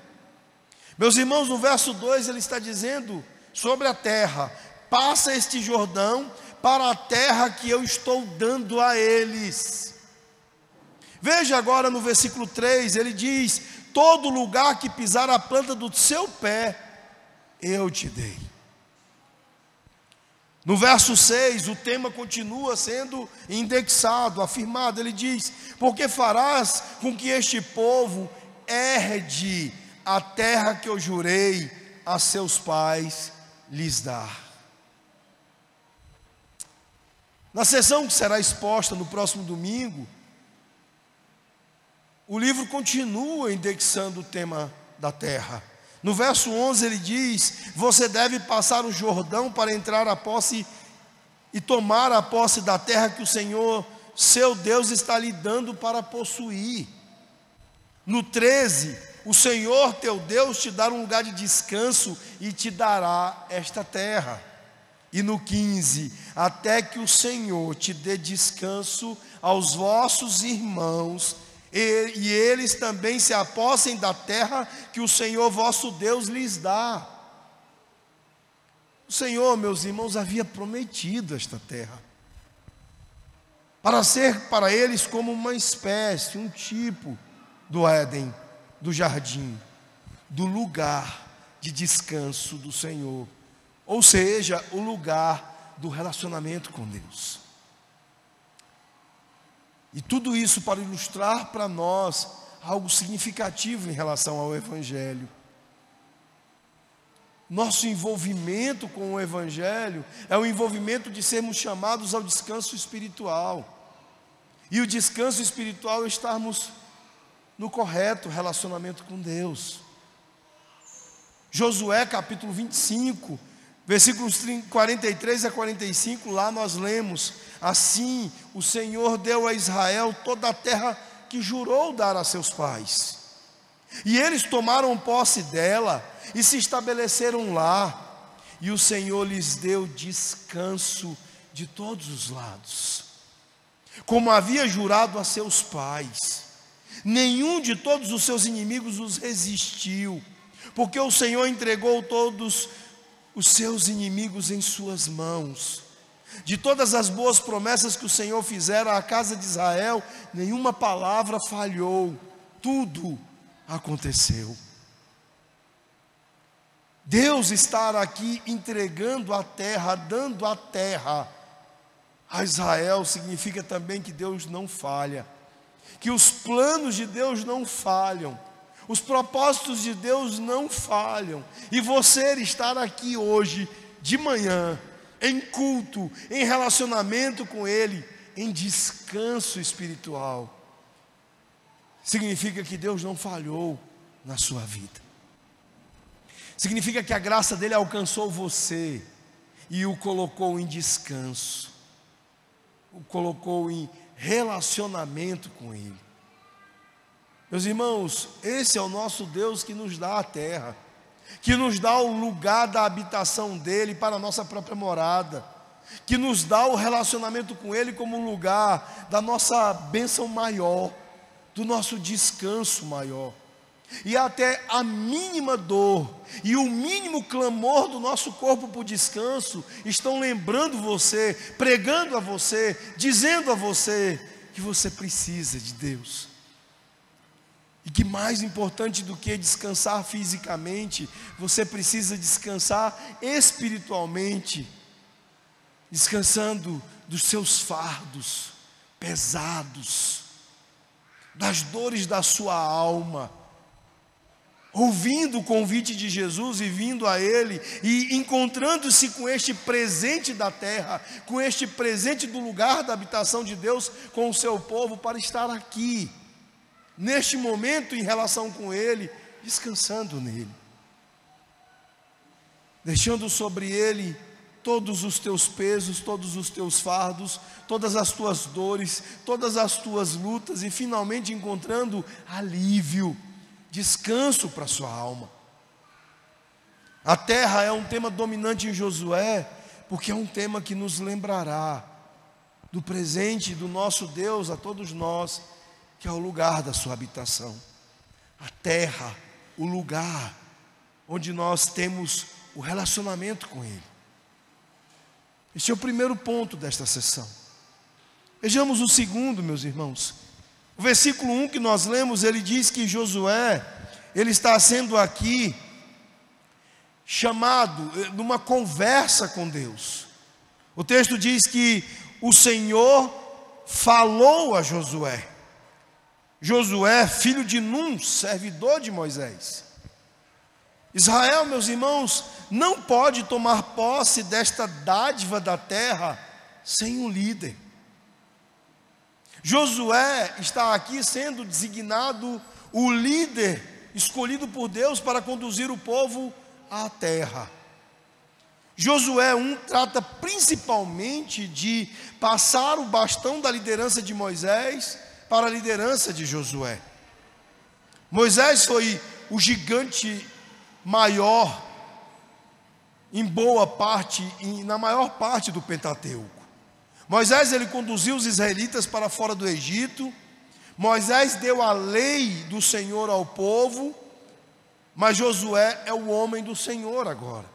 Meus 0.98 1.18
irmãos, 1.18 1.50
no 1.50 1.58
verso 1.58 1.94
2 1.94 2.30
ele 2.30 2.40
está 2.40 2.60
dizendo 2.60 3.24
sobre 3.52 3.88
a 3.88 3.94
terra: 3.94 4.52
passa 4.90 5.34
este 5.34 5.62
Jordão 5.62 6.32
para 6.62 6.92
a 6.92 6.96
terra 6.96 7.50
que 7.50 7.70
eu 7.70 7.84
estou 7.84 8.26
dando 8.26 8.80
a 8.80 8.96
eles. 8.98 9.96
Veja 11.22 11.58
agora 11.58 11.90
no 11.90 12.02
versículo 12.02 12.46
3, 12.46 12.96
ele 12.96 13.14
diz: 13.14 13.62
todo 13.94 14.30
lugar 14.30 14.80
que 14.80 14.90
pisar 14.90 15.30
a 15.30 15.40
planta 15.40 15.74
do 15.74 15.94
seu 15.96 16.28
pé, 16.28 16.78
eu 17.62 17.90
te 17.90 18.10
dei. 18.10 18.38
No 20.66 20.78
verso 20.78 21.18
6, 21.18 21.68
o 21.68 21.76
tema 21.76 22.10
continua 22.10 22.78
sendo 22.78 23.30
indexado, 23.50 24.42
afirmado. 24.42 25.00
Ele 25.00 25.12
diz: 25.12 25.52
Porque 25.78 26.08
farás 26.08 26.84
com 27.02 27.16
que 27.16 27.30
este 27.30 27.62
povo 27.62 28.30
herde 28.66 29.74
a 30.06 30.20
terra 30.20 30.76
que 30.76 30.90
eu 30.90 31.00
jurei 31.00 31.72
a 32.06 32.20
seus 32.20 32.58
pais 32.58 33.32
lhes 33.70 34.02
dar. 34.02 34.44
Na 37.54 37.64
sessão 37.64 38.08
que 38.08 38.14
será 38.14 38.40
exposta 38.40 38.96
no 38.96 39.06
próximo 39.06 39.44
domingo, 39.44 40.08
o 42.28 42.40
livro 42.40 42.66
continua 42.68 43.54
indexando 43.54 44.22
o 44.22 44.24
tema 44.24 44.74
da 44.98 45.12
terra. 45.12 45.62
No 46.02 46.14
verso 46.14 46.52
11 46.52 46.86
ele 46.86 46.98
diz: 46.98 47.72
Você 47.76 48.08
deve 48.10 48.40
passar 48.40 48.86
o 48.86 48.92
Jordão 48.92 49.52
para 49.52 49.74
entrar 49.74 50.08
a 50.08 50.16
posse 50.16 50.66
e 51.54 51.62
tomar 51.62 52.12
a 52.12 52.22
posse 52.22 52.62
da 52.62 52.80
terra 52.80 53.10
que 53.10 53.22
o 53.22 53.28
Senhor, 53.28 53.86
seu 54.16 54.56
Deus, 54.56 54.90
está 54.90 55.18
lhe 55.20 55.32
dando 55.32 55.74
para 55.76 56.02
possuir. 56.02 56.88
No 58.06 58.24
13, 58.24 58.98
o 59.26 59.34
Senhor 59.34 59.94
teu 59.96 60.20
Deus 60.20 60.58
te 60.58 60.70
dará 60.70 60.94
um 60.94 61.02
lugar 61.02 61.24
de 61.24 61.32
descanso 61.32 62.18
e 62.40 62.52
te 62.52 62.70
dará 62.70 63.46
esta 63.50 63.84
terra. 63.84 64.42
E 65.12 65.22
no 65.22 65.40
15, 65.40 66.12
até 66.36 66.82
que 66.82 67.00
o 67.00 67.08
Senhor 67.08 67.76
te 67.76 67.94
dê 67.94 68.18
descanso 68.18 69.18
aos 69.42 69.76
vossos 69.76 70.44
irmãos 70.44 71.36
e, 71.74 72.14
e 72.16 72.32
eles 72.32 72.76
também 72.76 73.20
se 73.20 73.34
apossem 73.34 73.98
da 73.98 74.14
terra 74.14 74.68
que 74.92 75.02
o 75.02 75.08
Senhor 75.08 75.50
vosso 75.50 75.92
Deus 75.92 76.28
lhes 76.28 76.58
dá. 76.58 77.08
O 79.08 79.12
Senhor, 79.12 79.58
meus 79.58 79.84
irmãos, 79.84 80.16
havia 80.16 80.46
prometido 80.46 81.36
esta 81.36 81.60
terra, 81.68 82.02
para 83.82 84.04
ser 84.04 84.40
para 84.50 84.72
eles 84.74 85.06
como 85.08 85.32
uma 85.32 85.54
espécie, 85.54 86.38
um 86.38 86.48
tipo 86.48 87.18
do 87.70 87.88
Éden, 87.88 88.34
do 88.84 88.92
jardim, 88.92 89.58
do 90.28 90.46
lugar 90.46 91.26
de 91.62 91.72
descanso 91.72 92.58
do 92.58 92.70
Senhor, 92.70 93.26
ou 93.86 94.04
seja, 94.04 94.64
o 94.74 94.82
lugar 94.82 95.74
do 95.78 95.88
relacionamento 95.88 96.70
com 96.70 96.86
Deus. 96.86 97.40
E 99.94 100.02
tudo 100.02 100.36
isso 100.36 100.62
para 100.64 100.82
ilustrar 100.82 101.46
para 101.54 101.70
nós 101.70 102.28
algo 102.62 102.90
significativo 102.90 103.90
em 103.90 103.94
relação 103.94 104.38
ao 104.38 104.54
Evangelho. 104.54 105.30
Nosso 107.50 107.88
envolvimento 107.88 108.90
com 108.90 109.14
o 109.14 109.22
Evangelho 109.22 110.04
é 110.28 110.38
o 110.38 110.46
envolvimento 110.46 111.10
de 111.10 111.24
sermos 111.24 111.56
chamados 111.56 112.14
ao 112.14 112.22
descanso 112.22 112.76
espiritual. 112.76 113.96
E 114.70 114.82
o 114.82 114.88
descanso 114.88 115.42
espiritual 115.42 116.04
é 116.04 116.08
estarmos 116.08 116.70
no 117.58 117.70
correto 117.70 118.30
relacionamento 118.30 119.04
com 119.04 119.20
Deus. 119.20 119.80
Josué 121.52 122.06
capítulo 122.06 122.52
25, 122.52 123.40
versículos 123.86 124.42
43 124.70 125.46
a 125.46 125.52
45, 125.52 126.32
lá 126.32 126.52
nós 126.52 126.76
lemos: 126.76 127.34
Assim 127.62 128.32
o 128.54 128.62
Senhor 128.62 129.18
deu 129.18 129.48
a 129.48 129.54
Israel 129.54 130.16
toda 130.26 130.50
a 130.50 130.54
terra 130.54 130.98
que 131.30 131.42
jurou 131.42 131.94
dar 131.94 132.18
a 132.18 132.24
seus 132.24 132.50
pais. 132.50 133.20
E 134.04 134.18
eles 134.18 134.44
tomaram 134.44 134.98
posse 134.98 135.44
dela 135.44 136.04
e 136.34 136.44
se 136.44 136.58
estabeleceram 136.58 137.54
lá. 137.54 138.00
E 138.60 138.72
o 138.72 138.78
Senhor 138.78 139.28
lhes 139.28 139.56
deu 139.58 139.86
descanso 139.86 141.18
de 141.54 141.68
todos 141.68 142.08
os 142.08 142.30
lados, 142.30 143.06
como 144.06 144.32
havia 144.32 144.68
jurado 144.68 145.20
a 145.20 145.24
seus 145.24 145.62
pais. 145.62 146.43
Nenhum 147.04 147.62
de 147.62 147.76
todos 147.76 148.12
os 148.12 148.24
seus 148.24 148.46
inimigos 148.46 149.00
os 149.00 149.18
resistiu, 149.18 150.22
porque 150.74 151.00
o 151.00 151.12
Senhor 151.12 151.48
entregou 151.48 152.02
todos 152.02 152.70
os 153.36 153.48
seus 153.48 153.88
inimigos 153.88 154.52
em 154.52 154.62
suas 154.62 155.08
mãos. 155.08 155.84
De 156.46 156.58
todas 156.58 156.94
as 156.94 157.10
boas 157.10 157.40
promessas 157.40 157.96
que 157.96 158.06
o 158.06 158.10
Senhor 158.10 158.42
fizera 158.42 158.98
à 158.98 159.02
casa 159.02 159.36
de 159.36 159.46
Israel, 159.46 160.02
nenhuma 160.34 160.74
palavra 160.74 161.38
falhou, 161.40 162.18
tudo 162.62 163.20
aconteceu. 163.68 164.56
Deus 167.06 167.52
estar 167.52 167.96
aqui 167.96 168.42
entregando 168.48 169.34
a 169.34 169.44
terra, 169.44 169.96
dando 169.96 170.46
a 170.46 170.56
terra 170.56 171.28
a 172.30 172.44
Israel, 172.44 173.06
significa 173.06 173.62
também 173.62 174.02
que 174.02 174.12
Deus 174.12 174.46
não 174.46 174.68
falha, 174.68 175.26
que 176.00 176.12
os 176.12 176.30
planos 176.30 176.96
de 176.96 177.06
Deus 177.06 177.44
não 177.44 177.66
falham, 177.66 178.38
os 178.88 179.00
propósitos 179.00 179.82
de 179.82 179.94
Deus 179.94 180.40
não 180.40 180.68
falham, 180.70 181.44
e 181.72 181.80
você 181.80 182.34
estar 182.36 182.78
aqui 182.78 183.16
hoje, 183.16 183.68
de 184.02 184.18
manhã, 184.18 184.80
em 185.22 185.40
culto, 185.40 186.12
em 186.30 186.44
relacionamento 186.44 187.46
com 187.46 187.68
Ele, 187.68 188.04
em 188.36 188.52
descanso 188.52 189.60
espiritual, 189.60 190.54
significa 192.04 192.64
que 192.64 192.78
Deus 192.78 193.04
não 193.04 193.16
falhou 193.16 193.80
na 194.26 194.38
sua 194.38 194.62
vida. 194.62 195.02
Significa 196.58 197.02
que 197.02 197.14
a 197.14 197.20
graça 197.20 197.56
dele 197.56 197.74
alcançou 197.74 198.30
você 198.30 199.02
e 199.70 199.86
o 199.86 199.96
colocou 199.96 200.60
em 200.60 200.66
descanso, 200.66 201.72
o 202.92 203.02
colocou 203.02 203.72
em 203.72 203.90
relacionamento 204.16 205.50
com 205.52 205.74
Ele. 205.74 206.02
Meus 207.52 207.66
irmãos, 207.66 208.30
esse 208.44 208.78
é 208.78 208.82
o 208.82 208.90
nosso 208.90 209.26
Deus 209.26 209.64
que 209.64 209.74
nos 209.74 209.98
dá 209.98 210.20
a 210.20 210.24
terra 210.24 210.76
que 211.42 211.56
nos 211.56 211.80
dá 211.80 211.98
o 211.98 212.18
lugar 212.18 212.68
da 212.68 212.86
habitação 212.86 213.58
dele 213.58 213.96
para 213.96 214.16
a 214.16 214.20
nossa 214.20 214.44
própria 214.46 214.76
morada, 214.76 215.44
que 216.06 216.18
nos 216.18 216.44
dá 216.44 216.66
o 216.66 216.76
relacionamento 216.76 217.56
com 217.56 217.74
ele 217.76 217.94
como 217.94 218.24
lugar 218.24 219.08
da 219.10 219.22
nossa 219.22 219.74
bênção 219.74 220.28
maior, 220.28 220.92
do 221.54 221.66
nosso 221.66 222.00
descanso 222.00 222.86
maior. 222.86 223.34
E 224.06 224.18
até 224.18 224.64
a 224.68 224.84
mínima 224.84 225.56
dor 225.56 226.10
e 226.44 226.56
o 226.56 226.64
mínimo 226.70 227.24
clamor 227.24 227.88
do 227.88 228.00
nosso 228.00 228.32
corpo 228.34 228.68
por 228.68 228.84
descanso 228.84 229.64
estão 229.86 230.20
lembrando 230.20 230.82
você, 230.82 231.34
pregando 231.58 232.18
a 232.18 232.20
você, 232.20 232.78
dizendo 232.98 233.52
a 233.52 233.56
você 233.56 234.20
que 234.54 234.62
você 234.62 234.90
precisa 234.90 235.60
de 235.60 235.74
Deus. 235.74 236.28
E 237.86 237.92
que 237.92 238.04
mais 238.04 238.42
importante 238.42 239.04
do 239.04 239.16
que 239.18 239.38
descansar 239.38 240.04
fisicamente, 240.04 241.10
você 241.38 241.66
precisa 241.66 242.18
descansar 242.18 242.98
espiritualmente, 243.22 244.68
descansando 245.92 246.82
dos 247.08 247.24
seus 247.24 247.60
fardos 247.60 248.54
pesados, 249.04 250.22
das 251.36 251.62
dores 251.62 252.08
da 252.08 252.24
sua 252.24 252.56
alma, 252.56 253.30
ouvindo 254.74 255.40
o 255.40 255.44
convite 255.44 255.96
de 255.96 256.10
Jesus 256.10 256.60
e 256.60 256.68
vindo 256.68 257.06
a 257.06 257.22
Ele 257.22 257.62
e 257.84 258.16
encontrando-se 258.16 259.10
com 259.10 259.30
este 259.30 259.54
presente 259.54 260.34
da 260.34 260.50
terra, 260.50 261.00
com 261.28 261.40
este 261.40 261.68
presente 261.68 262.26
do 262.26 262.40
lugar 262.40 262.84
da 262.84 262.94
habitação 262.94 263.44
de 263.44 263.56
Deus 263.56 263.92
com 264.14 264.30
o 264.30 264.34
seu 264.34 264.60
povo 264.60 264.98
para 264.98 265.18
estar 265.18 265.50
aqui 265.52 266.10
neste 266.98 267.38
momento 267.38 267.96
em 267.96 268.04
relação 268.04 268.52
com 268.52 268.74
Ele, 268.74 269.10
descansando 269.44 270.20
nele, 270.20 270.50
deixando 272.84 273.30
sobre 273.30 273.72
Ele 273.72 274.16
todos 274.64 275.04
os 275.04 275.20
teus 275.20 275.48
pesos, 275.48 276.00
todos 276.00 276.36
os 276.36 276.50
teus 276.50 276.80
fardos, 276.80 277.40
todas 277.68 277.96
as 277.96 278.12
tuas 278.12 278.46
dores, 278.46 279.04
todas 279.26 279.58
as 279.58 279.78
tuas 279.78 280.16
lutas 280.16 280.64
e 280.64 280.70
finalmente 280.70 281.34
encontrando 281.34 282.04
alívio, 282.28 283.16
descanso 283.74 284.50
para 284.50 284.68
sua 284.68 284.88
alma. 284.88 285.28
A 287.04 287.18
terra 287.18 287.64
é 287.64 287.72
um 287.72 287.84
tema 287.84 288.12
dominante 288.12 288.68
em 288.68 288.74
Josué, 288.74 289.50
porque 289.90 290.12
é 290.12 290.16
um 290.16 290.28
tema 290.28 290.62
que 290.62 290.76
nos 290.76 291.00
lembrará 291.00 291.84
do 292.72 292.84
presente 292.84 293.56
do 293.56 293.68
nosso 293.68 294.08
Deus 294.08 294.52
a 294.52 294.56
todos 294.56 294.92
nós 294.92 295.42
que 296.00 296.08
é 296.08 296.12
o 296.12 296.20
lugar 296.20 296.62
da 296.62 296.72
sua 296.72 296.94
habitação, 296.94 297.56
a 298.40 298.48
terra, 298.62 299.16
o 299.58 299.66
lugar 299.66 300.38
onde 301.08 301.34
nós 301.34 301.66
temos 301.66 302.28
o 302.54 302.60
relacionamento 302.60 303.48
com 303.48 303.64
Ele. 303.64 303.84
Este 305.56 305.72
é 305.72 305.74
o 305.74 305.78
primeiro 305.78 306.16
ponto 306.16 306.56
desta 306.56 306.86
sessão. 306.86 307.28
Vejamos 308.40 308.82
o 308.82 308.88
segundo, 308.88 309.42
meus 309.42 309.64
irmãos. 309.64 310.23
O 310.78 310.82
versículo 310.82 311.32
1 311.34 311.50
que 311.50 311.60
nós 311.60 311.86
lemos, 311.86 312.24
ele 312.24 312.42
diz 312.42 312.70
que 312.70 312.88
Josué, 312.88 313.64
ele 314.16 314.32
está 314.32 314.60
sendo 314.60 314.98
aqui 314.98 315.56
chamado 317.06 317.92
eh, 318.02 318.10
numa 318.14 318.40
conversa 318.40 319.28
com 319.28 319.48
Deus. 319.48 320.08
O 320.76 320.84
texto 320.84 321.18
diz 321.18 321.46
que 321.46 321.84
o 322.22 322.32
Senhor 322.32 323.14
falou 323.68 324.56
a 324.56 324.62
Josué. 324.62 325.28
Josué, 326.42 327.08
filho 327.08 327.44
de 327.44 327.60
Num, 327.60 328.00
servidor 328.00 328.82
de 328.82 328.92
Moisés. 328.92 329.64
Israel, 330.94 331.46
meus 331.46 331.68
irmãos, 331.68 332.26
não 332.52 332.82
pode 332.82 333.24
tomar 333.24 333.64
posse 333.76 334.24
desta 334.24 334.68
dádiva 334.68 335.40
da 335.40 335.58
terra 335.58 336.20
sem 336.64 337.00
um 337.00 337.10
líder. 337.10 337.56
Josué 339.44 340.34
está 340.40 340.74
aqui 340.74 341.04
sendo 341.04 341.44
designado 341.44 342.42
o 342.72 342.90
líder 342.90 343.92
escolhido 343.94 344.48
por 344.48 344.70
Deus 344.70 345.02
para 345.02 345.22
conduzir 345.22 345.70
o 345.70 345.78
povo 345.78 346.34
à 346.72 346.90
terra. 346.90 347.52
Josué 348.76 349.36
1 349.36 349.58
trata 349.68 350.02
principalmente 350.02 351.46
de 351.46 351.90
passar 352.22 352.80
o 352.80 352.86
bastão 352.86 353.42
da 353.42 353.52
liderança 353.52 354.02
de 354.02 354.14
Moisés 354.14 354.98
para 355.30 355.48
a 355.48 355.50
liderança 355.50 356.14
de 356.14 356.26
Josué. 356.26 356.80
Moisés 358.10 358.66
foi 358.66 359.00
o 359.30 359.40
gigante 359.40 360.26
maior 360.86 361.62
em 363.12 363.26
boa 363.26 363.68
parte, 363.68 364.24
na 364.64 364.78
maior 364.78 365.10
parte 365.12 365.52
do 365.52 365.62
Pentateuco. 365.62 366.33
Moisés 367.14 367.54
ele 367.54 367.68
conduziu 367.68 368.16
os 368.16 368.26
israelitas 368.26 368.88
para 368.88 369.08
fora 369.08 369.36
do 369.36 369.48
Egito. 369.48 370.12
Moisés 370.76 371.36
deu 371.36 371.62
a 371.62 371.72
lei 371.72 372.32
do 372.50 372.60
Senhor 372.60 373.08
ao 373.08 373.24
povo, 373.24 373.96
mas 374.96 375.18
Josué 375.18 375.80
é 375.86 375.94
o 375.94 376.10
homem 376.10 376.44
do 376.44 376.56
Senhor 376.56 377.08
agora. 377.08 377.46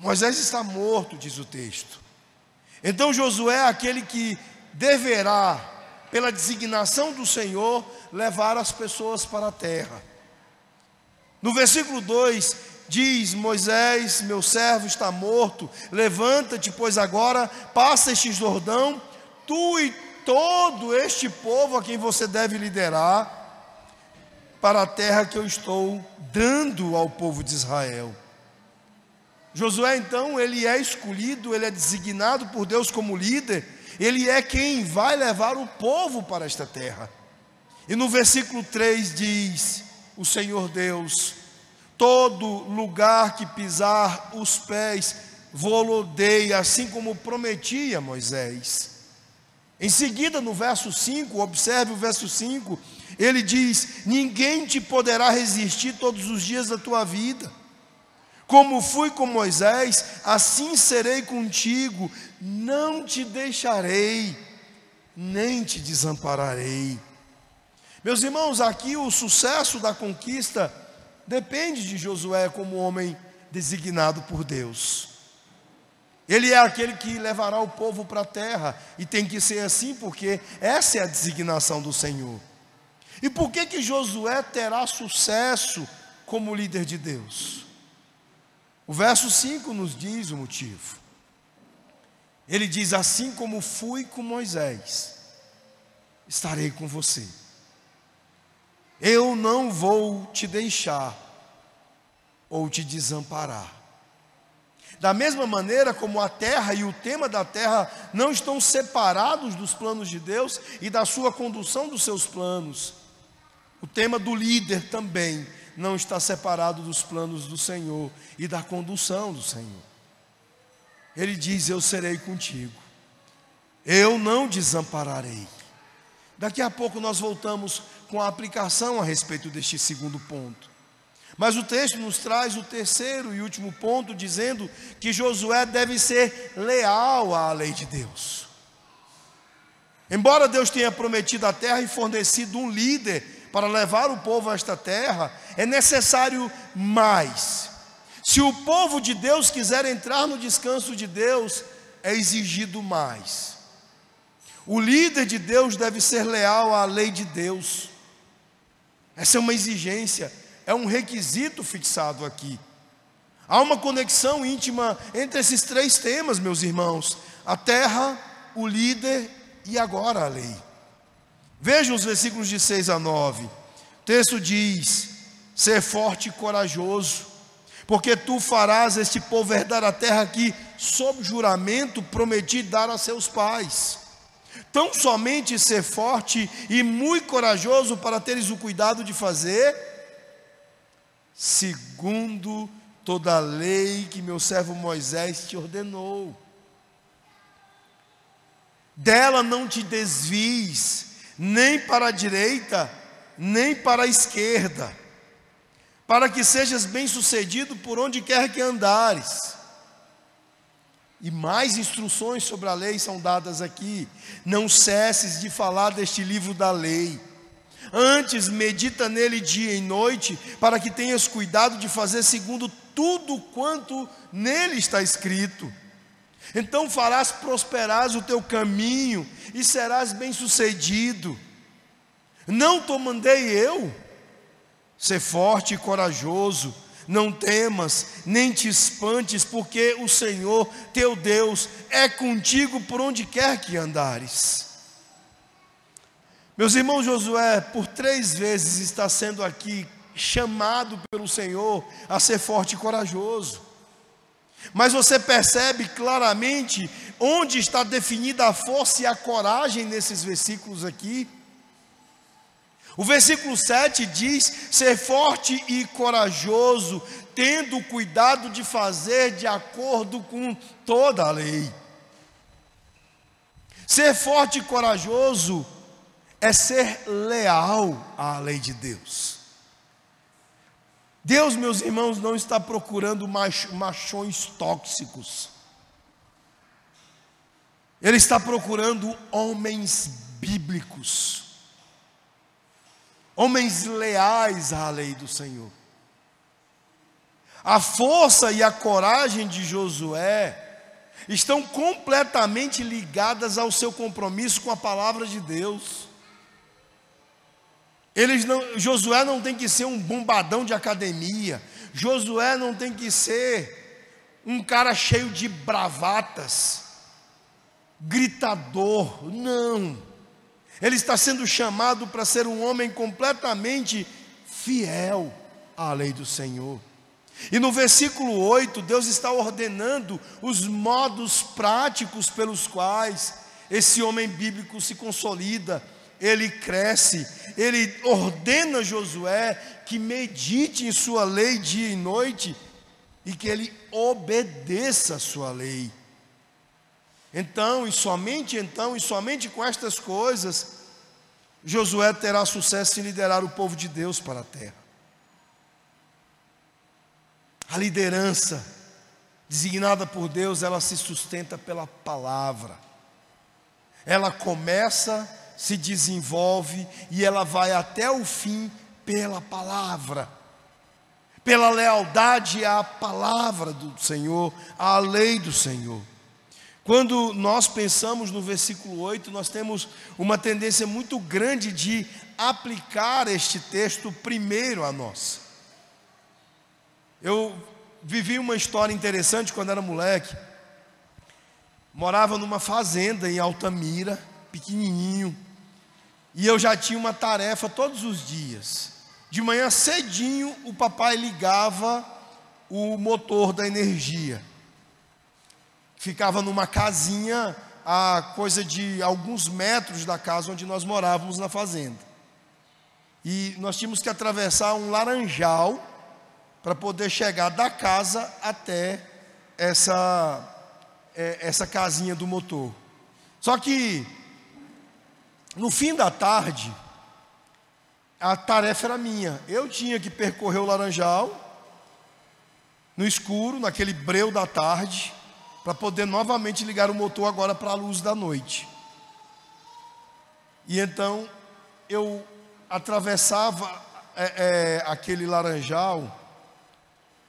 Moisés 0.00 0.36
está 0.36 0.64
morto, 0.64 1.16
diz 1.16 1.38
o 1.38 1.44
texto. 1.44 2.00
Então 2.82 3.12
Josué 3.12 3.58
é 3.58 3.68
aquele 3.68 4.02
que 4.02 4.36
deverá 4.72 5.64
pela 6.10 6.32
designação 6.32 7.12
do 7.12 7.24
Senhor, 7.24 7.84
levar 8.12 8.56
as 8.56 8.72
pessoas 8.72 9.24
para 9.24 9.46
a 9.46 9.52
terra. 9.52 10.02
No 11.40 11.54
versículo 11.54 12.00
2 12.00 12.71
diz: 12.88 13.34
Moisés, 13.34 14.22
meu 14.22 14.42
servo 14.42 14.86
está 14.86 15.10
morto, 15.10 15.68
levanta-te, 15.90 16.70
pois 16.70 16.98
agora 16.98 17.48
passa 17.74 18.12
este 18.12 18.32
Jordão, 18.32 19.00
tu 19.46 19.78
e 19.78 19.90
todo 20.24 20.96
este 20.96 21.28
povo 21.28 21.76
a 21.76 21.82
quem 21.82 21.96
você 21.96 22.26
deve 22.26 22.58
liderar, 22.58 23.40
para 24.60 24.82
a 24.82 24.86
terra 24.86 25.26
que 25.26 25.36
eu 25.36 25.46
estou 25.46 26.04
dando 26.32 26.96
ao 26.96 27.10
povo 27.10 27.42
de 27.42 27.54
Israel. 27.54 28.14
Josué, 29.54 29.96
então, 29.96 30.40
ele 30.40 30.66
é 30.66 30.78
escolhido, 30.78 31.54
ele 31.54 31.66
é 31.66 31.70
designado 31.70 32.46
por 32.46 32.64
Deus 32.64 32.90
como 32.90 33.16
líder 33.16 33.66
ele 33.98 34.28
é 34.28 34.40
quem 34.42 34.84
vai 34.84 35.16
levar 35.16 35.56
o 35.56 35.66
povo 35.66 36.22
para 36.22 36.44
esta 36.44 36.66
terra. 36.66 37.10
E 37.88 37.96
no 37.96 38.08
versículo 38.08 38.62
3 38.62 39.14
diz: 39.14 39.84
O 40.16 40.24
Senhor 40.24 40.68
Deus, 40.68 41.34
todo 42.02 42.64
lugar 42.64 43.36
que 43.36 43.46
pisar 43.46 44.32
os 44.34 44.58
pés, 44.58 45.14
vou 45.52 46.04
assim 46.58 46.88
como 46.88 47.14
prometia 47.14 48.00
Moisés. 48.00 48.90
Em 49.78 49.88
seguida, 49.88 50.40
no 50.40 50.52
verso 50.52 50.92
5, 50.92 51.38
observe 51.38 51.92
o 51.92 51.96
verso 51.96 52.28
5, 52.28 52.76
ele 53.20 53.40
diz: 53.40 54.04
Ninguém 54.04 54.66
te 54.66 54.80
poderá 54.80 55.30
resistir 55.30 55.92
todos 55.92 56.28
os 56.28 56.42
dias 56.42 56.66
da 56.66 56.76
tua 56.76 57.04
vida. 57.04 57.48
Como 58.48 58.82
fui 58.82 59.08
com 59.08 59.24
Moisés, 59.24 60.04
assim 60.24 60.76
serei 60.76 61.22
contigo, 61.22 62.10
não 62.40 63.04
te 63.04 63.24
deixarei, 63.24 64.36
nem 65.16 65.62
te 65.62 65.78
desampararei. 65.78 66.98
Meus 68.02 68.24
irmãos, 68.24 68.60
aqui 68.60 68.96
o 68.96 69.08
sucesso 69.08 69.78
da 69.78 69.94
conquista 69.94 70.81
depende 71.32 71.88
de 71.88 71.96
Josué 71.96 72.50
como 72.50 72.76
homem 72.76 73.16
designado 73.50 74.20
por 74.24 74.44
Deus. 74.44 75.08
Ele 76.28 76.52
é 76.52 76.58
aquele 76.58 76.94
que 76.94 77.18
levará 77.18 77.58
o 77.58 77.68
povo 77.68 78.04
para 78.04 78.20
a 78.20 78.24
terra, 78.24 78.78
e 78.98 79.06
tem 79.06 79.26
que 79.26 79.40
ser 79.40 79.60
assim, 79.60 79.94
porque 79.94 80.38
essa 80.60 80.98
é 80.98 81.00
a 81.00 81.06
designação 81.06 81.80
do 81.80 81.90
Senhor. 81.90 82.38
E 83.22 83.30
por 83.30 83.50
que 83.50 83.64
que 83.64 83.80
Josué 83.80 84.42
terá 84.42 84.86
sucesso 84.86 85.88
como 86.26 86.54
líder 86.54 86.84
de 86.84 86.98
Deus? 86.98 87.64
O 88.86 88.92
verso 88.92 89.30
5 89.30 89.72
nos 89.72 89.96
diz 89.98 90.30
o 90.32 90.36
motivo. 90.36 90.98
Ele 92.46 92.68
diz: 92.68 92.92
Assim 92.92 93.32
como 93.32 93.62
fui 93.62 94.04
com 94.04 94.22
Moisés, 94.22 95.14
estarei 96.28 96.70
com 96.70 96.86
você. 96.86 97.26
Eu 99.04 99.34
não 99.34 99.68
vou 99.68 100.30
te 100.32 100.46
deixar 100.46 101.12
ou 102.48 102.70
te 102.70 102.84
desamparar. 102.84 103.82
Da 105.00 105.12
mesma 105.12 105.44
maneira 105.44 105.92
como 105.92 106.20
a 106.20 106.28
terra 106.28 106.72
e 106.72 106.84
o 106.84 106.92
tema 106.92 107.28
da 107.28 107.44
terra 107.44 107.90
não 108.14 108.30
estão 108.30 108.60
separados 108.60 109.56
dos 109.56 109.74
planos 109.74 110.08
de 110.08 110.20
Deus 110.20 110.60
e 110.80 110.88
da 110.88 111.04
sua 111.04 111.32
condução 111.32 111.88
dos 111.88 112.04
seus 112.04 112.24
planos, 112.24 112.94
o 113.80 113.86
tema 113.88 114.20
do 114.20 114.36
líder 114.36 114.88
também 114.88 115.44
não 115.76 115.96
está 115.96 116.20
separado 116.20 116.82
dos 116.82 117.02
planos 117.02 117.48
do 117.48 117.58
Senhor 117.58 118.08
e 118.38 118.46
da 118.46 118.62
condução 118.62 119.32
do 119.32 119.42
Senhor. 119.42 119.82
Ele 121.16 121.34
diz: 121.34 121.68
Eu 121.68 121.80
serei 121.80 122.16
contigo, 122.18 122.72
eu 123.84 124.16
não 124.16 124.46
desampararei. 124.46 125.48
Daqui 126.42 126.60
a 126.60 126.68
pouco 126.68 126.98
nós 126.98 127.20
voltamos 127.20 127.84
com 128.08 128.20
a 128.20 128.26
aplicação 128.26 129.00
a 129.00 129.04
respeito 129.04 129.48
deste 129.48 129.78
segundo 129.78 130.18
ponto. 130.18 130.68
Mas 131.38 131.54
o 131.54 131.62
texto 131.62 131.98
nos 131.98 132.18
traz 132.18 132.56
o 132.56 132.64
terceiro 132.64 133.32
e 133.32 133.40
último 133.40 133.70
ponto, 133.70 134.12
dizendo 134.12 134.68
que 134.98 135.12
Josué 135.12 135.64
deve 135.64 136.00
ser 136.00 136.50
leal 136.56 137.32
à 137.32 137.52
lei 137.52 137.70
de 137.70 137.86
Deus. 137.86 138.48
Embora 140.10 140.48
Deus 140.48 140.68
tenha 140.68 140.90
prometido 140.90 141.46
a 141.46 141.52
terra 141.52 141.80
e 141.80 141.86
fornecido 141.86 142.58
um 142.58 142.68
líder 142.68 143.48
para 143.52 143.68
levar 143.68 144.10
o 144.10 144.18
povo 144.18 144.50
a 144.50 144.56
esta 144.56 144.76
terra, 144.76 145.32
é 145.56 145.64
necessário 145.64 146.50
mais. 146.74 147.70
Se 148.20 148.40
o 148.40 148.52
povo 148.64 149.00
de 149.00 149.14
Deus 149.14 149.48
quiser 149.48 149.84
entrar 149.84 150.26
no 150.26 150.36
descanso 150.36 150.96
de 150.96 151.06
Deus, 151.06 151.62
é 152.02 152.12
exigido 152.12 152.82
mais. 152.82 153.61
O 154.66 154.80
líder 154.80 155.26
de 155.26 155.38
Deus 155.38 155.76
deve 155.76 156.00
ser 156.00 156.24
leal 156.24 156.74
à 156.74 156.84
lei 156.84 157.10
de 157.10 157.24
Deus. 157.24 157.90
Essa 159.16 159.38
é 159.38 159.40
uma 159.40 159.52
exigência 159.52 160.32
é 160.66 160.74
um 160.74 160.86
requisito 160.86 161.62
fixado 161.62 162.24
aqui. 162.24 162.58
Há 163.48 163.60
uma 163.60 163.76
conexão 163.76 164.46
íntima 164.46 164.98
entre 165.14 165.40
esses 165.40 165.62
três 165.62 165.98
temas, 165.98 166.38
meus 166.38 166.62
irmãos: 166.62 167.18
a 167.44 167.56
terra, 167.56 168.18
o 168.54 168.66
líder 168.66 169.30
e 169.66 169.78
agora 169.78 170.24
a 170.24 170.28
lei. 170.28 170.56
Vejam 171.60 171.94
os 171.94 172.04
versículos 172.04 172.48
de 172.48 172.58
6 172.58 172.88
a 172.88 172.98
9. 172.98 173.44
O 173.44 173.50
texto 174.04 174.40
diz: 174.40 175.08
Ser 175.54 175.82
forte 175.82 176.28
e 176.28 176.32
corajoso, 176.32 177.26
porque 177.86 178.16
tu 178.16 178.40
farás 178.40 178.96
este 178.96 179.20
povo 179.20 179.52
herdar 179.52 179.84
a 179.84 179.92
terra 179.92 180.24
que, 180.26 180.54
sob 180.78 181.22
juramento, 181.22 182.02
prometi 182.02 182.62
dar 182.62 182.88
a 182.88 182.96
seus 182.96 183.28
pais. 183.28 183.98
Tão 184.72 184.94
somente 184.94 185.58
ser 185.58 185.82
forte 185.82 186.48
e 186.70 186.82
muito 186.82 187.26
corajoso 187.26 187.96
para 187.96 188.18
teres 188.18 188.48
o 188.48 188.56
cuidado 188.56 189.04
de 189.04 189.12
fazer 189.12 189.92
segundo 191.34 192.68
toda 193.04 193.36
a 193.36 193.40
lei 193.40 194.06
que 194.10 194.22
meu 194.22 194.38
servo 194.38 194.74
Moisés 194.74 195.48
te 195.48 195.56
ordenou. 195.56 196.36
Dela 198.94 199.42
não 199.42 199.66
te 199.66 199.82
desvies, 199.82 201.06
nem 201.38 201.80
para 201.80 202.08
a 202.08 202.10
direita, 202.10 202.90
nem 203.36 203.74
para 203.74 204.04
a 204.04 204.06
esquerda, 204.06 204.94
para 206.06 206.28
que 206.28 206.44
sejas 206.44 206.84
bem-sucedido 206.84 207.74
por 207.76 207.98
onde 207.98 208.20
quer 208.20 208.52
que 208.52 208.60
andares. 208.60 209.54
E 211.22 211.30
mais 211.30 211.78
instruções 211.78 212.42
sobre 212.42 212.68
a 212.68 212.74
lei 212.74 212.98
são 212.98 213.20
dadas 213.20 213.62
aqui. 213.62 214.08
Não 214.44 214.68
cesses 214.68 215.40
de 215.40 215.48
falar 215.48 215.90
deste 215.90 216.24
livro 216.24 216.52
da 216.52 216.70
lei 216.70 217.18
Antes, 217.90 218.48
medita 218.48 219.08
nele 219.08 219.40
dia 219.40 219.74
e 219.74 219.80
noite, 219.80 220.38
para 220.60 220.78
que 220.78 220.90
tenhas 220.90 221.26
cuidado 221.26 221.78
de 221.78 221.88
fazer 221.88 222.22
segundo 222.22 222.68
tudo 222.94 223.40
quanto 223.52 224.08
nele 224.30 224.76
está 224.76 225.02
escrito. 225.02 225.72
Então 226.54 226.90
farás 226.90 227.32
prosperar 227.32 228.10
o 228.16 228.22
teu 228.22 228.42
caminho 228.42 229.26
e 229.54 229.64
serás 229.64 230.12
bem-sucedido. 230.12 231.38
Não 232.46 232.80
te 232.80 232.96
mandei 232.98 233.50
eu? 233.50 233.92
Ser 234.98 235.20
forte 235.20 235.74
e 235.74 235.78
corajoso, 235.78 236.74
não 237.08 237.32
temas, 237.32 238.06
nem 238.26 238.52
te 238.52 238.68
espantes, 238.68 239.44
porque 239.44 239.96
o 239.98 240.08
Senhor 240.08 240.68
teu 240.92 241.16
Deus 241.16 241.68
é 241.90 242.08
contigo 242.08 242.80
por 242.82 243.00
onde 243.00 243.24
quer 243.24 243.60
que 243.60 243.76
andares. 243.76 244.72
Meus 246.56 246.74
irmãos, 246.74 247.04
Josué, 247.04 247.60
por 247.60 247.86
três 247.86 248.34
vezes 248.34 248.78
está 248.78 249.08
sendo 249.08 249.42
aqui 249.42 249.86
chamado 250.14 251.00
pelo 251.10 251.26
Senhor 251.26 251.84
a 252.08 252.20
ser 252.20 252.38
forte 252.38 252.74
e 252.74 252.78
corajoso. 252.78 253.60
Mas 254.72 254.92
você 254.92 255.18
percebe 255.18 255.88
claramente 255.88 256.88
onde 257.18 257.58
está 257.58 257.82
definida 257.82 258.46
a 258.46 258.52
força 258.52 259.02
e 259.02 259.06
a 259.06 259.16
coragem 259.16 259.84
nesses 259.86 260.22
versículos 260.22 260.84
aqui. 260.84 261.26
O 262.96 263.04
versículo 263.04 263.56
7 263.56 264.06
diz: 264.06 264.68
ser 264.70 264.96
forte 264.96 265.62
e 265.68 265.86
corajoso, 265.86 267.02
tendo 267.34 267.82
cuidado 267.84 268.50
de 268.50 268.62
fazer 268.62 269.36
de 269.36 269.46
acordo 269.46 270.20
com 270.20 270.54
toda 270.84 271.24
a 271.24 271.30
lei. 271.30 271.72
Ser 273.86 274.14
forte 274.14 274.58
e 274.58 274.62
corajoso 274.62 275.66
é 276.40 276.52
ser 276.52 277.02
leal 277.06 278.14
à 278.16 278.38
lei 278.38 278.58
de 278.58 278.72
Deus. 278.72 279.38
Deus, 281.24 281.54
meus 281.54 281.80
irmãos, 281.80 282.18
não 282.18 282.34
está 282.34 282.58
procurando 282.58 283.28
machões 283.28 284.46
tóxicos. 284.58 285.50
Ele 288.00 288.16
está 288.16 288.40
procurando 288.40 289.16
homens 289.30 290.10
bíblicos, 290.40 291.41
homens 293.36 293.84
leais 293.84 294.72
à 294.72 294.90
lei 294.90 295.14
do 295.14 295.28
Senhor. 295.28 295.70
A 297.64 297.80
força 297.80 298.50
e 298.50 298.62
a 298.62 298.72
coragem 298.72 299.46
de 299.46 299.64
Josué 299.64 300.58
estão 301.28 301.62
completamente 301.62 302.82
ligadas 302.82 303.56
ao 303.56 303.70
seu 303.70 303.92
compromisso 303.92 304.60
com 304.62 304.70
a 304.70 304.76
palavra 304.76 305.26
de 305.26 305.40
Deus. 305.40 306.08
Eles 308.14 308.44
não, 308.44 308.78
Josué 308.78 309.24
não 309.24 309.40
tem 309.40 309.54
que 309.54 309.68
ser 309.68 309.84
um 309.84 309.98
bombadão 309.98 310.64
de 310.64 310.74
academia. 310.74 311.62
Josué 311.94 312.56
não 312.56 312.74
tem 312.74 312.92
que 312.92 313.10
ser 313.10 314.40
um 314.44 314.62
cara 314.62 314.94
cheio 314.94 315.28
de 315.30 315.48
bravatas, 315.48 316.84
gritador. 318.00 319.24
Não. 319.32 320.11
Ele 320.82 320.96
está 320.96 321.16
sendo 321.16 321.46
chamado 321.46 322.06
para 322.06 322.24
ser 322.24 322.46
um 322.46 322.62
homem 322.62 322.90
completamente 322.90 324.06
fiel 324.46 325.32
à 325.76 325.92
lei 325.92 326.12
do 326.12 326.26
Senhor. 326.26 326.78
E 327.50 327.58
no 327.58 327.72
versículo 327.72 328.38
8, 328.40 328.82
Deus 328.82 329.06
está 329.06 329.32
ordenando 329.32 330.20
os 330.42 330.66
modos 330.66 331.42
práticos 331.42 332.28
pelos 332.28 332.66
quais 332.66 333.34
esse 333.70 334.02
homem 334.02 334.28
bíblico 334.28 334.80
se 334.80 334.94
consolida 334.94 335.82
ele 336.22 336.48
cresce, 336.48 337.26
ele 337.58 337.92
ordena 338.04 338.84
Josué 338.84 339.54
que 339.84 339.98
medite 339.98 340.86
em 340.86 340.92
sua 340.92 341.24
lei 341.24 341.58
dia 341.58 341.88
e 341.88 341.96
noite 341.96 342.54
e 343.26 343.34
que 343.34 343.48
ele 343.48 343.72
obedeça 343.90 345.16
a 345.16 345.18
sua 345.18 345.50
lei. 345.50 345.90
Então, 347.32 347.86
e 347.86 347.92
somente 347.92 348.56
então, 348.56 348.96
e 348.96 349.00
somente 349.00 349.48
com 349.48 349.64
estas 349.64 349.98
coisas, 349.98 350.82
Josué 351.64 352.12
terá 352.12 352.44
sucesso 352.44 353.00
em 353.00 353.04
liderar 353.04 353.44
o 353.44 353.48
povo 353.48 353.74
de 353.74 353.88
Deus 353.88 354.20
para 354.20 354.40
a 354.40 354.44
terra. 354.44 354.74
A 357.70 357.78
liderança 357.78 358.62
designada 359.48 360.06
por 360.06 360.28
Deus, 360.28 360.62
ela 360.62 360.80
se 360.80 360.96
sustenta 360.96 361.56
pela 361.56 361.86
palavra. 361.86 362.74
Ela 364.04 364.30
começa, 364.30 365.28
se 365.56 365.76
desenvolve 365.76 366.86
e 367.10 367.24
ela 367.24 367.44
vai 367.44 367.72
até 367.72 368.10
o 368.10 368.24
fim 368.24 368.70
pela 369.04 369.40
palavra. 369.40 370.28
Pela 371.44 371.70
lealdade 371.70 372.64
à 372.64 372.82
palavra 372.84 373.72
do 373.72 373.98
Senhor, 373.98 374.52
à 374.78 374.98
lei 374.98 375.38
do 375.38 375.52
Senhor. 375.52 376.00
Quando 376.84 377.32
nós 377.32 377.68
pensamos 377.68 378.32
no 378.32 378.42
versículo 378.42 379.00
8, 379.00 379.30
nós 379.30 379.48
temos 379.48 379.88
uma 380.18 380.36
tendência 380.36 380.84
muito 380.84 381.18
grande 381.20 381.70
de 381.70 382.04
aplicar 382.36 383.28
este 383.28 383.60
texto 383.60 384.10
primeiro 384.10 384.84
a 384.84 384.90
nós. 384.90 385.40
Eu 387.22 387.54
vivi 388.02 388.36
uma 388.36 388.56
história 388.56 388.92
interessante 388.92 389.52
quando 389.52 389.70
era 389.70 389.80
moleque. 389.80 390.36
Morava 391.94 392.36
numa 392.36 392.58
fazenda 392.58 393.30
em 393.30 393.38
Altamira, 393.38 394.20
pequenininho, 394.50 395.36
e 396.34 396.46
eu 396.48 396.58
já 396.58 396.76
tinha 396.76 396.98
uma 396.98 397.12
tarefa 397.12 397.68
todos 397.68 398.02
os 398.02 398.26
dias. 398.26 398.90
De 399.30 399.40
manhã 399.40 399.70
cedinho, 399.70 400.56
o 400.64 400.74
papai 400.74 401.14
ligava 401.14 402.04
o 402.68 402.96
motor 402.98 403.52
da 403.52 403.68
energia 403.68 404.42
ficava 406.02 406.42
numa 406.42 406.66
casinha 406.66 407.54
a 407.86 408.32
coisa 408.34 408.64
de 408.64 409.00
alguns 409.00 409.46
metros 409.46 410.04
da 410.04 410.18
casa 410.18 410.50
onde 410.50 410.66
nós 410.66 410.82
morávamos 410.82 411.38
na 411.38 411.48
fazenda. 411.48 412.00
E 413.24 413.54
nós 413.58 413.76
tínhamos 413.76 414.02
que 414.02 414.08
atravessar 414.08 414.74
um 414.74 414.90
laranjal 414.90 415.80
para 416.60 416.74
poder 416.74 417.08
chegar 417.08 417.50
da 417.50 417.70
casa 417.70 418.28
até 418.42 419.00
essa, 419.56 420.44
é, 421.14 421.38
essa 421.40 421.68
casinha 421.68 422.16
do 422.16 422.26
motor. 422.26 422.74
Só 423.40 423.56
que 423.56 424.04
no 425.54 425.70
fim 425.70 425.94
da 425.94 426.10
tarde, 426.10 426.74
a 428.18 428.36
tarefa 428.36 428.88
era 428.88 428.98
minha. 428.98 429.40
Eu 429.46 429.68
tinha 429.68 430.00
que 430.00 430.10
percorrer 430.10 430.58
o 430.58 430.66
laranjal 430.66 431.30
no 432.96 433.06
escuro, 433.06 433.60
naquele 433.60 433.92
breu 433.92 434.32
da 434.32 434.48
tarde, 434.48 435.14
para 435.62 435.74
poder 435.74 436.06
novamente 436.06 436.64
ligar 436.64 436.90
o 436.90 436.94
motor 436.94 437.26
agora 437.26 437.54
para 437.54 437.70
a 437.70 437.74
luz 437.74 438.00
da 438.00 438.14
noite. 438.14 438.68
E 440.66 440.78
então 440.78 441.28
eu 441.88 442.24
atravessava 442.68 443.82
é, 444.16 444.24
é, 444.36 444.82
aquele 444.86 445.26
laranjal 445.26 446.18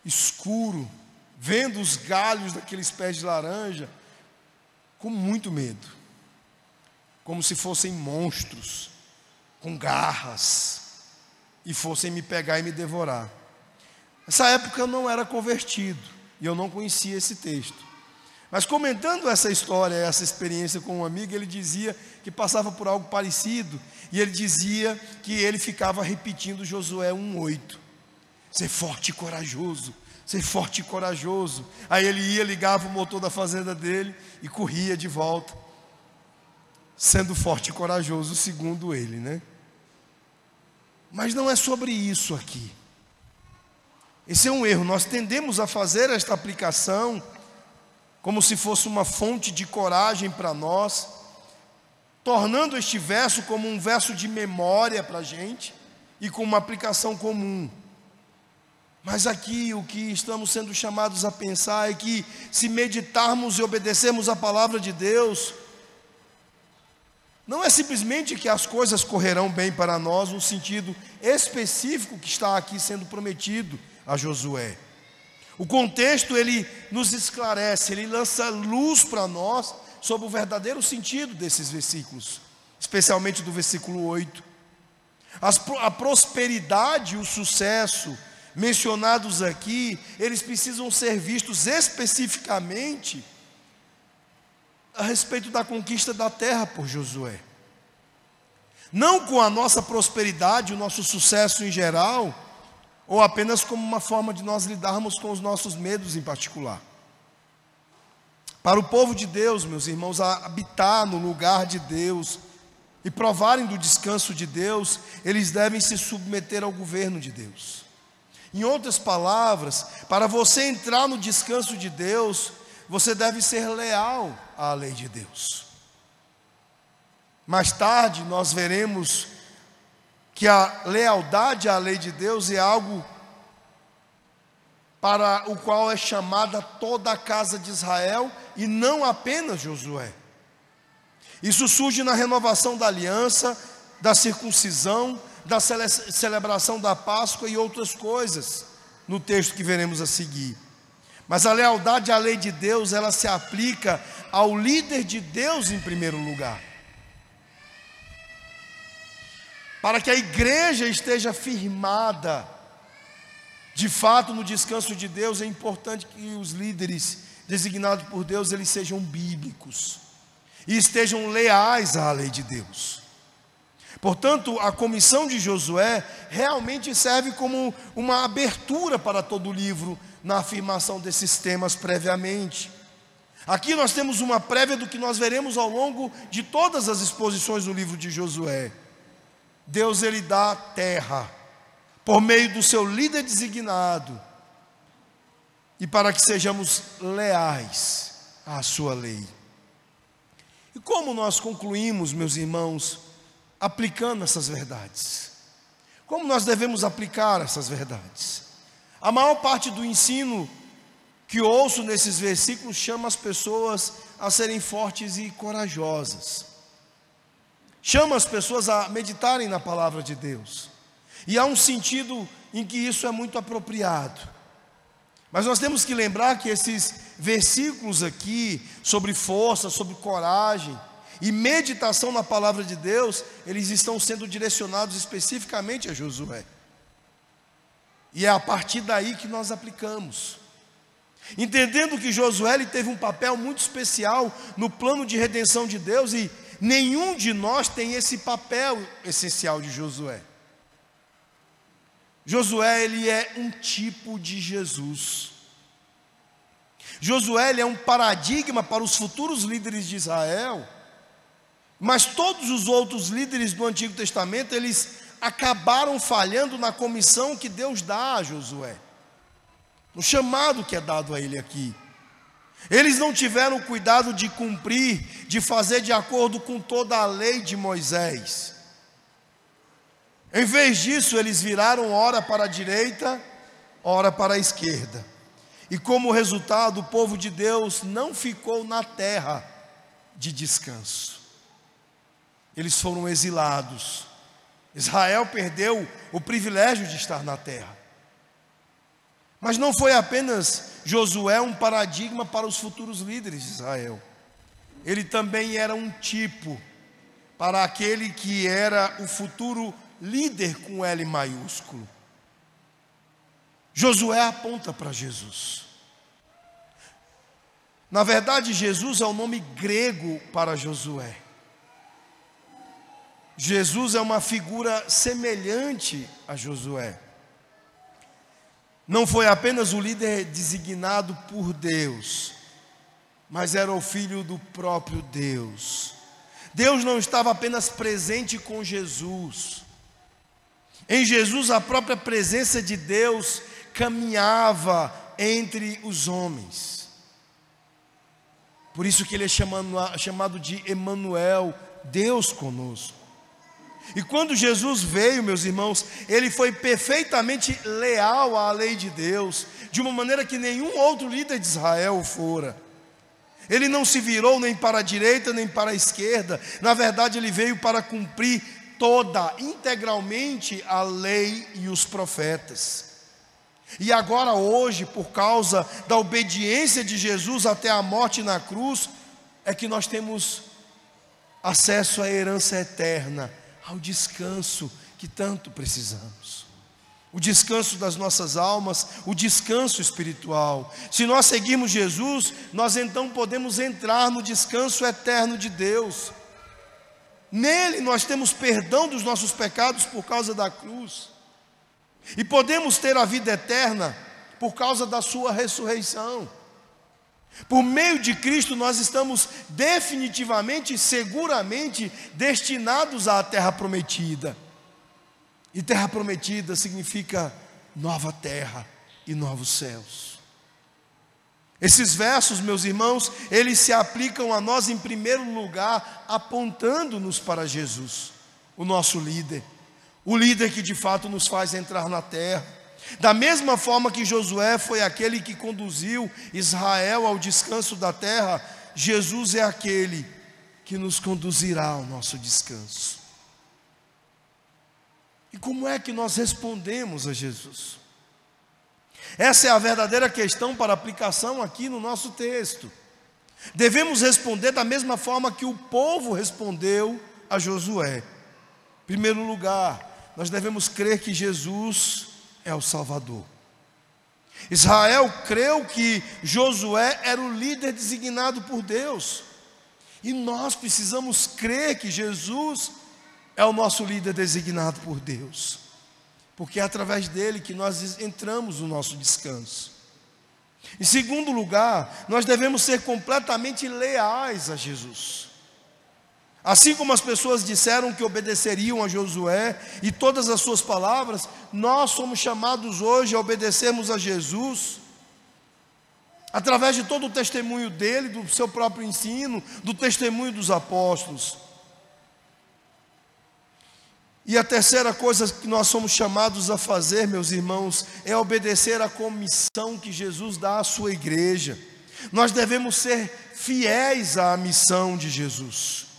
escuro, 0.05 0.89
vendo 1.37 1.79
os 1.79 1.95
galhos 1.95 2.53
daqueles 2.53 2.89
pés 2.91 3.17
de 3.17 3.25
laranja, 3.25 3.89
com 4.99 5.09
muito 5.09 5.51
medo, 5.51 5.87
como 7.23 7.43
se 7.43 7.55
fossem 7.55 7.91
monstros, 7.91 8.89
com 9.61 9.77
garras, 9.77 10.81
e 11.65 11.73
fossem 11.73 12.11
me 12.11 12.21
pegar 12.21 12.59
e 12.59 12.63
me 12.63 12.71
devorar. 12.71 13.29
Nessa 14.27 14.47
época 14.49 14.79
eu 14.79 14.87
não 14.87 15.09
era 15.09 15.25
convertido, 15.25 15.99
e 16.39 16.45
eu 16.45 16.55
não 16.55 16.69
conhecia 16.69 17.17
esse 17.17 17.35
texto. 17.35 17.92
Mas 18.53 18.67
comentando 18.67 19.27
essa 19.27 19.51
história, 19.51 19.95
essa 19.95 20.23
experiência 20.23 20.79
com 20.79 20.99
um 20.99 21.03
amigo, 21.03 21.33
ele 21.33 21.47
dizia 21.47 21.97
que 22.23 22.29
passava 22.29 22.71
por 22.71 22.87
algo 22.87 23.09
parecido, 23.09 23.81
e 24.11 24.21
ele 24.21 24.29
dizia 24.29 24.95
que 25.23 25.33
ele 25.33 25.57
ficava 25.57 26.03
repetindo 26.03 26.63
Josué 26.63 27.11
1:8. 27.11 27.79
Ser 28.51 28.69
forte 28.69 29.09
e 29.09 29.11
corajoso, 29.11 29.91
ser 30.23 30.43
forte 30.43 30.81
e 30.81 30.83
corajoso. 30.83 31.65
Aí 31.89 32.05
ele 32.05 32.21
ia, 32.21 32.43
ligava 32.43 32.87
o 32.87 32.91
motor 32.91 33.19
da 33.19 33.31
fazenda 33.31 33.73
dele 33.73 34.13
e 34.39 34.47
corria 34.47 34.95
de 34.95 35.07
volta. 35.07 35.51
Sendo 36.95 37.33
forte 37.33 37.71
e 37.71 37.73
corajoso, 37.73 38.35
segundo 38.35 38.93
ele, 38.93 39.17
né? 39.17 39.41
Mas 41.11 41.33
não 41.33 41.49
é 41.49 41.55
sobre 41.55 41.91
isso 41.91 42.35
aqui. 42.35 42.71
Esse 44.27 44.47
é 44.47 44.51
um 44.51 44.63
erro. 44.63 44.83
Nós 44.83 45.05
tendemos 45.05 45.59
a 45.59 45.65
fazer 45.65 46.11
esta 46.11 46.35
aplicação 46.35 47.19
como 48.23 48.41
se 48.41 48.55
fosse 48.55 48.87
uma 48.87 49.03
fonte 49.03 49.51
de 49.51 49.65
coragem 49.65 50.31
para 50.31 50.53
nós, 50.53 51.09
tornando 52.23 52.77
este 52.77 52.97
verso 52.97 53.43
como 53.43 53.67
um 53.67 53.77
verso 53.77 54.15
de 54.15 54.29
memória 54.29 55.03
para 55.03 55.19
a 55.19 55.23
gente 55.23 55.75
e 56.21 56.29
com 56.29 56.41
uma 56.41 56.57
aplicação 56.57 57.17
comum. 57.17 57.69
Mas 59.03 59.27
aqui 59.27 59.73
o 59.73 59.83
que 59.83 60.13
estamos 60.13 60.51
sendo 60.51 60.73
chamados 60.73 61.25
a 61.25 61.31
pensar 61.31 61.91
é 61.91 61.93
que, 61.93 62.25
se 62.49 62.69
meditarmos 62.69 63.59
e 63.59 63.61
obedecermos 63.61 64.29
a 64.29 64.35
palavra 64.37 64.79
de 64.79 64.93
Deus, 64.93 65.53
não 67.45 67.61
é 67.61 67.69
simplesmente 67.69 68.37
que 68.37 68.47
as 68.47 68.65
coisas 68.65 69.03
correrão 69.03 69.49
bem 69.49 69.69
para 69.69 69.99
nós 69.99 70.29
no 70.29 70.39
sentido 70.39 70.95
específico 71.21 72.17
que 72.17 72.29
está 72.29 72.55
aqui 72.55 72.79
sendo 72.79 73.05
prometido 73.05 73.77
a 74.07 74.15
Josué. 74.15 74.77
O 75.57 75.65
contexto 75.65 76.35
ele 76.35 76.67
nos 76.91 77.13
esclarece, 77.13 77.91
ele 77.91 78.07
lança 78.07 78.49
luz 78.49 79.03
para 79.03 79.27
nós 79.27 79.73
sobre 80.01 80.25
o 80.27 80.29
verdadeiro 80.29 80.81
sentido 80.81 81.33
desses 81.33 81.69
versículos, 81.69 82.41
especialmente 82.79 83.41
do 83.41 83.51
versículo 83.51 84.05
8. 84.05 84.43
As, 85.41 85.59
a 85.79 85.91
prosperidade 85.91 87.15
e 87.15 87.17
o 87.17 87.25
sucesso 87.25 88.17
mencionados 88.55 89.41
aqui, 89.41 89.99
eles 90.19 90.41
precisam 90.41 90.89
ser 90.91 91.17
vistos 91.17 91.65
especificamente 91.67 93.23
a 94.95 95.03
respeito 95.03 95.49
da 95.49 95.63
conquista 95.63 96.13
da 96.13 96.29
terra 96.29 96.67
por 96.67 96.87
Josué. 96.87 97.39
Não 98.91 99.25
com 99.25 99.41
a 99.41 99.49
nossa 99.49 99.81
prosperidade, 99.81 100.73
o 100.73 100.77
nosso 100.77 101.03
sucesso 101.03 101.63
em 101.63 101.71
geral, 101.71 102.33
ou 103.13 103.21
apenas 103.21 103.63
como 103.63 103.85
uma 103.85 103.99
forma 103.99 104.33
de 104.33 104.41
nós 104.41 104.65
lidarmos 104.65 105.19
com 105.19 105.29
os 105.29 105.39
nossos 105.39 105.75
medos 105.75 106.15
em 106.15 106.21
particular. 106.23 106.81
Para 108.63 108.79
o 108.79 108.83
povo 108.83 109.13
de 109.13 109.27
Deus, 109.27 109.65
meus 109.65 109.85
irmãos, 109.85 110.19
habitar 110.19 111.05
no 111.05 111.19
lugar 111.19 111.67
de 111.67 111.77
Deus 111.77 112.39
e 113.05 113.11
provarem 113.11 113.67
do 113.67 113.77
descanso 113.77 114.33
de 114.33 114.47
Deus, 114.47 114.99
eles 115.23 115.51
devem 115.51 115.79
se 115.79 115.95
submeter 115.95 116.63
ao 116.63 116.71
governo 116.71 117.19
de 117.19 117.31
Deus. 117.31 117.85
Em 118.51 118.63
outras 118.63 118.97
palavras, 118.97 119.85
para 120.09 120.25
você 120.25 120.63
entrar 120.63 121.07
no 121.07 121.19
descanso 121.19 121.77
de 121.77 121.91
Deus, 121.91 122.51
você 122.89 123.13
deve 123.13 123.43
ser 123.43 123.67
leal 123.69 124.35
à 124.57 124.73
lei 124.73 124.91
de 124.91 125.07
Deus. 125.07 125.67
Mais 127.45 127.71
tarde 127.71 128.23
nós 128.23 128.51
veremos 128.53 129.32
que 130.35 130.47
a 130.47 130.83
lealdade 130.85 131.69
à 131.69 131.77
lei 131.77 131.97
de 131.97 132.11
Deus 132.11 132.49
é 132.49 132.57
algo 132.57 133.05
para 134.99 135.43
o 135.51 135.57
qual 135.57 135.91
é 135.91 135.97
chamada 135.97 136.61
toda 136.61 137.11
a 137.11 137.17
casa 137.17 137.59
de 137.59 137.69
Israel 137.69 138.31
e 138.55 138.65
não 138.65 139.03
apenas 139.03 139.61
Josué. 139.61 140.11
Isso 141.41 141.67
surge 141.67 142.03
na 142.03 142.13
renovação 142.13 142.77
da 142.77 142.87
aliança, 142.87 143.57
da 143.99 144.15
circuncisão, 144.15 145.19
da 145.43 145.59
cele 145.59 145.89
celebração 145.89 146.79
da 146.79 146.95
Páscoa 146.95 147.49
e 147.49 147.57
outras 147.57 147.93
coisas, 147.93 148.65
no 149.05 149.19
texto 149.19 149.55
que 149.55 149.63
veremos 149.63 149.99
a 149.99 150.05
seguir. 150.05 150.57
Mas 151.27 151.45
a 151.45 151.51
lealdade 151.51 152.11
à 152.11 152.17
lei 152.17 152.37
de 152.37 152.51
Deus, 152.51 152.93
ela 152.93 153.11
se 153.11 153.27
aplica 153.27 154.01
ao 154.31 154.57
líder 154.57 155.03
de 155.03 155.19
Deus 155.19 155.69
em 155.69 155.79
primeiro 155.79 156.17
lugar. 156.17 156.72
Para 159.83 159.99
que 159.99 160.09
a 160.09 160.15
igreja 160.15 160.87
esteja 160.87 161.33
firmada. 161.33 162.47
De 163.75 163.89
fato, 163.89 164.33
no 164.33 164.41
descanso 164.41 164.95
de 164.95 165.09
Deus 165.09 165.41
é 165.41 165.45
importante 165.45 166.05
que 166.05 166.35
os 166.35 166.51
líderes 166.51 167.17
designados 167.49 168.07
por 168.07 168.23
Deus 168.23 168.53
eles 168.53 168.69
sejam 168.69 168.97
bíblicos 168.97 169.99
e 170.65 170.77
estejam 170.77 171.27
leais 171.27 171.97
à 171.97 172.09
lei 172.13 172.29
de 172.29 172.43
Deus. 172.43 173.01
Portanto, 173.99 174.57
a 174.61 174.71
comissão 174.71 175.27
de 175.27 175.37
Josué 175.37 176.01
realmente 176.29 176.95
serve 176.95 177.33
como 177.33 177.75
uma 177.93 178.23
abertura 178.23 178.97
para 178.97 179.21
todo 179.21 179.49
o 179.49 179.53
livro 179.53 179.99
na 180.23 180.37
afirmação 180.37 180.97
desses 180.97 181.35
temas 181.39 181.75
previamente. 181.75 182.71
Aqui 183.45 183.75
nós 183.75 183.91
temos 183.91 184.21
uma 184.21 184.39
prévia 184.39 184.77
do 184.77 184.87
que 184.87 184.97
nós 184.97 185.17
veremos 185.17 185.57
ao 185.57 185.67
longo 185.67 186.09
de 186.31 186.41
todas 186.41 186.87
as 186.87 187.01
exposições 187.01 187.65
do 187.65 187.73
livro 187.73 187.97
de 187.97 188.09
Josué. 188.09 188.71
Deus 189.65 190.03
ele 190.03 190.21
dá 190.21 190.55
terra 190.55 191.29
por 192.03 192.21
meio 192.21 192.53
do 192.53 192.61
seu 192.61 192.85
líder 192.85 193.23
designado 193.23 194.19
e 195.79 195.87
para 195.87 196.11
que 196.11 196.21
sejamos 196.21 196.81
leais 196.99 198.13
à 198.45 198.61
sua 198.61 198.93
lei. 198.93 199.25
E 200.75 200.79
como 200.79 201.13
nós 201.13 201.39
concluímos, 201.39 202.13
meus 202.13 202.35
irmãos, 202.35 202.99
aplicando 203.59 204.23
essas 204.23 204.47
verdades? 204.47 205.31
Como 206.05 206.25
nós 206.25 206.45
devemos 206.45 206.83
aplicar 206.83 207.41
essas 207.41 207.69
verdades? 207.69 208.43
A 209.01 209.11
maior 209.11 209.35
parte 209.35 209.69
do 209.71 209.85
ensino 209.85 210.49
que 211.27 211.41
ouço 211.41 211.83
nesses 211.83 212.19
versículos 212.19 212.75
chama 212.75 213.07
as 213.07 213.15
pessoas 213.15 213.93
a 214.19 214.29
serem 214.29 214.59
fortes 214.59 215.17
e 215.17 215.29
corajosas. 215.31 216.52
Chama 217.85 218.15
as 218.15 218.23
pessoas 218.23 218.69
a 218.69 218.87
meditarem 218.87 219.49
na 219.49 219.59
palavra 219.59 220.01
de 220.01 220.15
Deus. 220.15 220.69
E 221.27 221.37
há 221.37 221.43
um 221.43 221.55
sentido 221.55 222.27
em 222.53 222.65
que 222.65 222.77
isso 222.77 223.05
é 223.05 223.11
muito 223.11 223.37
apropriado. 223.37 224.21
Mas 225.29 225.45
nós 225.45 225.59
temos 225.59 225.83
que 225.83 225.93
lembrar 225.93 226.39
que 226.39 226.47
esses 226.47 226.95
versículos 227.19 228.01
aqui, 228.01 228.61
sobre 228.81 229.13
força, 229.13 229.69
sobre 229.69 229.95
coragem 229.95 230.79
e 231.21 231.29
meditação 231.29 232.09
na 232.13 232.23
palavra 232.23 232.63
de 232.63 232.77
Deus, 232.77 233.21
eles 233.45 233.69
estão 233.69 233.99
sendo 233.99 234.25
direcionados 234.29 234.95
especificamente 234.95 235.89
a 235.89 235.93
Josué. 235.93 236.45
E 238.13 238.25
é 238.25 238.29
a 238.29 238.39
partir 238.39 238.79
daí 238.79 239.13
que 239.17 239.27
nós 239.27 239.51
aplicamos. 239.51 240.37
Entendendo 241.37 241.99
que 241.99 242.13
Josué 242.13 242.63
teve 242.65 242.87
um 242.87 242.97
papel 242.97 243.35
muito 243.35 243.59
especial 243.59 244.31
no 244.55 244.69
plano 244.69 245.05
de 245.05 245.17
redenção 245.17 245.67
de 245.67 245.77
Deus 245.77 246.13
e 246.13 246.31
nenhum 246.59 247.15
de 247.15 247.33
nós 247.33 247.67
tem 247.67 247.93
esse 247.93 248.19
papel 248.19 248.81
essencial 249.03 249.61
de 249.61 249.69
Josué. 249.71 250.21
Josué 252.25 252.83
ele 252.83 253.09
é 253.09 253.33
um 253.37 253.51
tipo 253.51 254.17
de 254.19 254.39
Jesus. 254.39 255.31
Josué 257.01 257.49
ele 257.49 257.61
é 257.61 257.65
um 257.65 257.75
paradigma 257.75 258.63
para 258.63 258.83
os 258.83 258.95
futuros 258.95 259.43
líderes 259.43 259.87
de 259.87 259.95
Israel. 259.95 260.67
Mas 261.79 262.05
todos 262.05 262.49
os 262.49 262.67
outros 262.67 263.09
líderes 263.09 263.53
do 263.53 263.65
Antigo 263.65 263.93
Testamento, 263.93 264.55
eles 264.55 264.99
acabaram 265.19 265.99
falhando 265.99 266.57
na 266.57 266.71
comissão 266.71 267.35
que 267.35 267.49
Deus 267.49 267.81
dá 267.81 268.15
a 268.15 268.23
Josué. 268.23 268.77
No 269.93 270.01
chamado 270.01 270.63
que 270.63 270.75
é 270.75 270.81
dado 270.81 271.13
a 271.13 271.19
ele 271.19 271.37
aqui. 271.37 271.75
Eles 272.69 272.97
não 272.97 273.13
tiveram 273.13 273.59
cuidado 273.61 274.13
de 274.13 274.29
cumprir, 274.29 275.25
de 275.27 275.41
fazer 275.41 275.81
de 275.81 275.91
acordo 275.91 276.39
com 276.39 276.59
toda 276.59 276.97
a 276.97 277.05
lei 277.05 277.41
de 277.41 277.55
Moisés. 277.55 278.55
Em 280.33 280.45
vez 280.45 280.79
disso, 280.79 281.17
eles 281.17 281.41
viraram 281.41 281.91
ora 281.91 282.21
para 282.21 282.45
a 282.45 282.47
direita, 282.47 283.21
ora 283.83 284.11
para 284.11 284.33
a 284.33 284.39
esquerda. 284.39 285.05
E 285.69 285.77
como 285.77 286.11
resultado, 286.11 286.79
o 286.79 286.83
povo 286.83 287.17
de 287.17 287.29
Deus 287.29 287.83
não 287.83 288.13
ficou 288.13 288.63
na 288.63 288.83
terra 288.83 289.43
de 290.15 290.31
descanso. 290.31 291.21
Eles 292.55 292.79
foram 292.79 293.07
exilados. 293.07 294.07
Israel 294.75 295.25
perdeu 295.27 295.87
o 296.11 296.19
privilégio 296.19 296.87
de 296.87 296.95
estar 296.95 297.23
na 297.23 297.37
terra. 297.37 297.82
Mas 299.43 299.57
não 299.57 299.73
foi 299.73 299.91
apenas 299.91 300.71
Josué 300.85 301.41
um 301.41 301.53
paradigma 301.53 302.25
para 302.25 302.47
os 302.47 302.57
futuros 302.57 303.01
líderes 303.01 303.43
de 303.43 303.49
Israel. 303.49 304.01
Ele 304.85 305.03
também 305.03 305.57
era 305.57 305.75
um 305.75 305.91
tipo 305.91 306.59
para 307.37 307.61
aquele 307.61 308.09
que 308.09 308.47
era 308.47 308.95
o 309.01 309.07
futuro 309.07 309.73
líder 310.01 310.55
com 310.61 310.85
L 310.85 311.03
maiúsculo. 311.03 311.85
Josué 313.73 314.21
aponta 314.21 314.71
para 314.71 314.93
Jesus. 314.93 315.65
Na 317.91 318.03
verdade, 318.03 318.53
Jesus 318.53 319.01
é 319.01 319.05
o 319.05 319.11
nome 319.11 319.41
grego 319.57 320.21
para 320.31 320.55
Josué. 320.55 321.17
Jesus 323.35 323.93
é 323.93 323.99
uma 323.99 324.21
figura 324.21 324.89
semelhante 324.89 326.09
a 326.25 326.33
Josué. 326.33 327.02
Não 328.87 329.07
foi 329.07 329.27
apenas 329.27 329.73
o 329.73 329.79
líder 329.79 330.25
designado 330.25 331.17
por 331.29 331.53
Deus, 331.53 332.33
mas 333.29 333.55
era 333.55 333.71
o 333.71 333.81
filho 333.81 334.23
do 334.23 334.37
próprio 334.37 335.01
Deus. 335.03 335.93
Deus 336.53 336.83
não 336.83 336.97
estava 336.97 337.31
apenas 337.31 337.69
presente 337.69 338.37
com 338.37 338.63
Jesus, 338.63 339.63
em 340.87 341.05
Jesus, 341.05 341.49
a 341.49 341.61
própria 341.61 341.95
presença 341.95 342.61
de 342.61 342.75
Deus 342.75 343.41
caminhava 343.73 344.93
entre 345.17 345.79
os 345.83 346.07
homens. 346.07 346.89
Por 348.73 348.85
isso 348.85 349.05
que 349.05 349.15
ele 349.15 349.23
é 349.23 349.27
chamado, 349.27 349.67
chamado 349.97 350.39
de 350.39 350.61
Emanuel, 350.69 351.53
Deus 351.85 352.31
conosco. 352.31 352.97
E 353.95 354.01
quando 354.01 354.35
Jesus 354.35 354.81
veio, 354.81 355.21
meus 355.21 355.45
irmãos, 355.45 355.85
ele 356.07 356.31
foi 356.31 356.51
perfeitamente 356.51 357.59
leal 357.63 358.35
à 358.35 358.51
lei 358.51 358.75
de 358.75 358.89
Deus, 358.89 359.45
de 359.71 359.81
uma 359.81 359.91
maneira 359.91 360.25
que 360.25 360.37
nenhum 360.37 360.77
outro 360.77 361.07
líder 361.07 361.37
de 361.39 361.45
Israel 361.45 362.03
fora. 362.03 362.57
Ele 363.49 363.67
não 363.67 363.83
se 363.83 363.99
virou 363.99 364.39
nem 364.39 364.55
para 364.55 364.79
a 364.79 364.81
direita 364.81 365.33
nem 365.33 365.47
para 365.47 365.71
a 365.71 365.75
esquerda, 365.75 366.39
na 366.61 366.73
verdade, 366.73 367.17
ele 367.17 367.29
veio 367.29 367.57
para 367.57 367.81
cumprir 367.81 368.41
toda, 368.79 369.33
integralmente, 369.37 370.63
a 370.67 370.81
lei 370.81 371.47
e 371.55 371.67
os 371.67 371.85
profetas. 371.85 372.93
E 373.79 373.91
agora, 373.91 374.33
hoje, 374.33 374.85
por 374.85 375.05
causa 375.09 375.67
da 375.87 375.97
obediência 375.97 376.83
de 376.83 376.97
Jesus 376.97 377.45
até 377.45 377.69
a 377.69 377.81
morte 377.81 378.21
na 378.21 378.39
cruz, 378.39 378.89
é 379.45 379.53
que 379.53 379.67
nós 379.67 379.87
temos 379.87 380.43
acesso 381.41 382.01
à 382.01 382.09
herança 382.09 382.59
eterna, 382.59 383.31
ao 383.65 383.79
descanso 383.79 384.71
que 384.97 385.07
tanto 385.07 385.51
precisamos. 385.51 386.45
O 387.11 387.19
descanso 387.19 387.77
das 387.77 387.95
nossas 387.95 388.37
almas, 388.37 388.87
o 389.05 389.13
descanso 389.13 389.81
espiritual. 389.81 390.73
Se 390.91 391.05
nós 391.05 391.27
seguirmos 391.27 391.69
Jesus, 391.69 392.33
nós 392.51 392.75
então 392.75 393.09
podemos 393.09 393.59
entrar 393.59 394.09
no 394.09 394.21
descanso 394.21 394.83
eterno 394.83 395.37
de 395.37 395.49
Deus. 395.49 396.11
Nele 397.31 397.81
nós 397.81 398.03
temos 398.03 398.33
perdão 398.33 398.87
dos 398.87 399.03
nossos 399.03 399.31
pecados 399.31 399.85
por 399.85 400.03
causa 400.03 400.33
da 400.33 400.49
cruz. 400.49 401.09
E 402.17 402.23
podemos 402.23 402.77
ter 402.77 402.97
a 402.97 403.05
vida 403.05 403.31
eterna 403.31 403.95
por 404.39 404.53
causa 404.53 404.85
da 404.85 405.01
sua 405.01 405.31
ressurreição. 405.31 406.27
Por 407.49 407.63
meio 407.63 407.99
de 407.99 408.15
Cristo 408.15 408.55
nós 408.55 408.79
estamos 408.79 409.27
definitivamente 409.49 410.77
seguramente 410.77 411.91
destinados 412.13 413.07
à 413.07 413.23
terra 413.23 413.51
prometida. 413.51 414.37
E 415.53 415.61
terra 415.61 415.87
prometida 415.87 416.55
significa 416.55 417.33
nova 417.75 418.11
terra 418.11 418.65
e 419.05 419.13
novos 419.13 419.49
céus. 419.49 420.13
Esses 421.63 421.95
versos, 421.95 422.41
meus 422.41 422.65
irmãos, 422.65 423.11
eles 423.31 423.57
se 423.57 423.71
aplicam 423.71 424.33
a 424.33 424.41
nós 424.41 424.67
em 424.67 424.77
primeiro 424.77 425.23
lugar, 425.33 426.03
apontando-nos 426.09 427.19
para 427.19 427.47
Jesus, 427.47 428.11
o 428.57 428.65
nosso 428.65 428.99
líder, 428.99 429.41
o 430.03 430.17
líder 430.17 430.51
que 430.51 430.61
de 430.61 430.75
fato 430.75 431.07
nos 431.07 431.25
faz 431.25 431.53
entrar 431.53 431.87
na 431.87 432.01
terra. 432.01 432.45
Da 432.99 433.13
mesma 433.13 433.57
forma 433.57 433.91
que 433.91 434.05
Josué 434.05 434.57
foi 434.57 434.81
aquele 434.81 435.21
que 435.21 435.35
conduziu 435.35 436.11
Israel 436.33 437.05
ao 437.07 437.17
descanso 437.17 437.75
da 437.75 437.91
terra, 437.91 438.43
Jesus 438.75 439.35
é 439.35 439.43
aquele 439.43 440.05
que 440.65 440.77
nos 440.77 440.99
conduzirá 440.99 441.65
ao 441.65 441.83
nosso 441.83 442.17
descanso. 442.17 442.99
E 445.31 445.37
como 445.37 445.67
é 445.67 445.79
que 445.79 445.91
nós 445.91 446.15
respondemos 446.15 447.07
a 447.07 447.13
Jesus? 447.13 447.77
Essa 449.17 449.47
é 449.47 449.49
a 449.49 449.59
verdadeira 449.59 450.09
questão 450.09 450.55
para 450.55 450.73
aplicação 450.73 451.41
aqui 451.41 451.67
no 451.67 451.79
nosso 451.79 452.11
texto. 452.11 452.71
Devemos 453.53 454.01
responder 454.01 454.51
da 454.51 454.63
mesma 454.63 454.95
forma 454.95 455.31
que 455.31 455.45
o 455.45 455.55
povo 455.55 456.13
respondeu 456.13 457.01
a 457.29 457.37
Josué. 457.39 457.97
Em 457.97 458.87
primeiro 458.87 459.25
lugar, 459.25 460.13
nós 460.15 460.29
devemos 460.29 460.67
crer 460.67 460.99
que 460.99 461.13
Jesus 461.13 462.12
é 462.43 462.53
o 462.53 462.61
Salvador. 462.61 463.23
Israel 464.49 465.11
creu 465.25 465.63
que 465.65 466.03
Josué 466.21 466.99
era 467.03 467.21
o 467.21 467.33
líder 467.33 467.71
designado 467.71 468.41
por 468.43 468.61
Deus. 468.61 469.23
E 470.03 470.11
nós 470.11 470.55
precisamos 470.55 471.27
crer 471.27 471.79
que 471.79 471.89
Jesus 471.89 472.71
é 473.35 473.45
o 473.45 473.53
nosso 473.53 473.85
líder 473.85 474.13
designado 474.13 474.79
por 474.81 474.99
Deus 474.99 475.63
porque 476.35 476.59
é 476.59 476.63
através 476.63 477.07
dele 477.07 477.39
que 477.39 477.53
nós 477.53 477.99
entramos 477.99 478.59
no 478.59 478.67
nosso 478.67 478.97
descanso. 478.97 479.71
Em 480.79 480.83
segundo 480.83 481.31
lugar, 481.31 482.05
nós 482.07 482.25
devemos 482.25 482.61
ser 482.61 482.81
completamente 482.81 483.67
leais 483.67 484.49
a 484.49 484.55
Jesus. 484.55 485.29
Assim 486.43 486.75
como 486.75 486.91
as 486.91 486.99
pessoas 486.99 487.45
disseram 487.45 487.93
que 487.93 488.03
obedeceriam 488.03 488.83
a 488.83 488.87
Josué 488.89 489.57
e 489.81 489.91
todas 489.91 490.27
as 490.27 490.41
suas 490.41 490.61
palavras, 490.61 491.29
nós 491.53 491.91
somos 491.91 492.19
chamados 492.19 492.81
hoje 492.81 493.15
a 493.15 493.19
obedecermos 493.19 493.89
a 493.89 493.97
Jesus 493.97 494.81
através 496.33 496.75
de 496.75 496.83
todo 496.83 497.05
o 497.05 497.09
testemunho 497.11 497.69
dele, 497.69 498.09
do 498.09 498.27
seu 498.27 498.47
próprio 498.47 498.83
ensino, 498.83 499.41
do 499.63 499.73
testemunho 499.73 500.33
dos 500.33 500.49
apóstolos. 500.51 501.37
E 504.25 504.37
a 504.37 504.43
terceira 504.43 504.93
coisa 504.93 505.31
que 505.31 505.47
nós 505.47 505.67
somos 505.67 505.91
chamados 505.91 506.49
a 506.49 506.57
fazer, 506.57 507.07
meus 507.07 507.31
irmãos, 507.31 507.85
é 508.03 508.17
obedecer 508.17 508.81
à 508.81 508.89
comissão 508.89 509.77
que 509.77 509.91
Jesus 509.91 510.37
dá 510.37 510.59
à 510.59 510.63
sua 510.63 510.91
igreja. 510.91 511.57
Nós 512.11 512.31
devemos 512.31 512.75
ser 512.75 513.09
fiéis 513.33 514.17
à 514.17 514.35
missão 514.35 514.97
de 514.97 515.09
Jesus. 515.09 515.92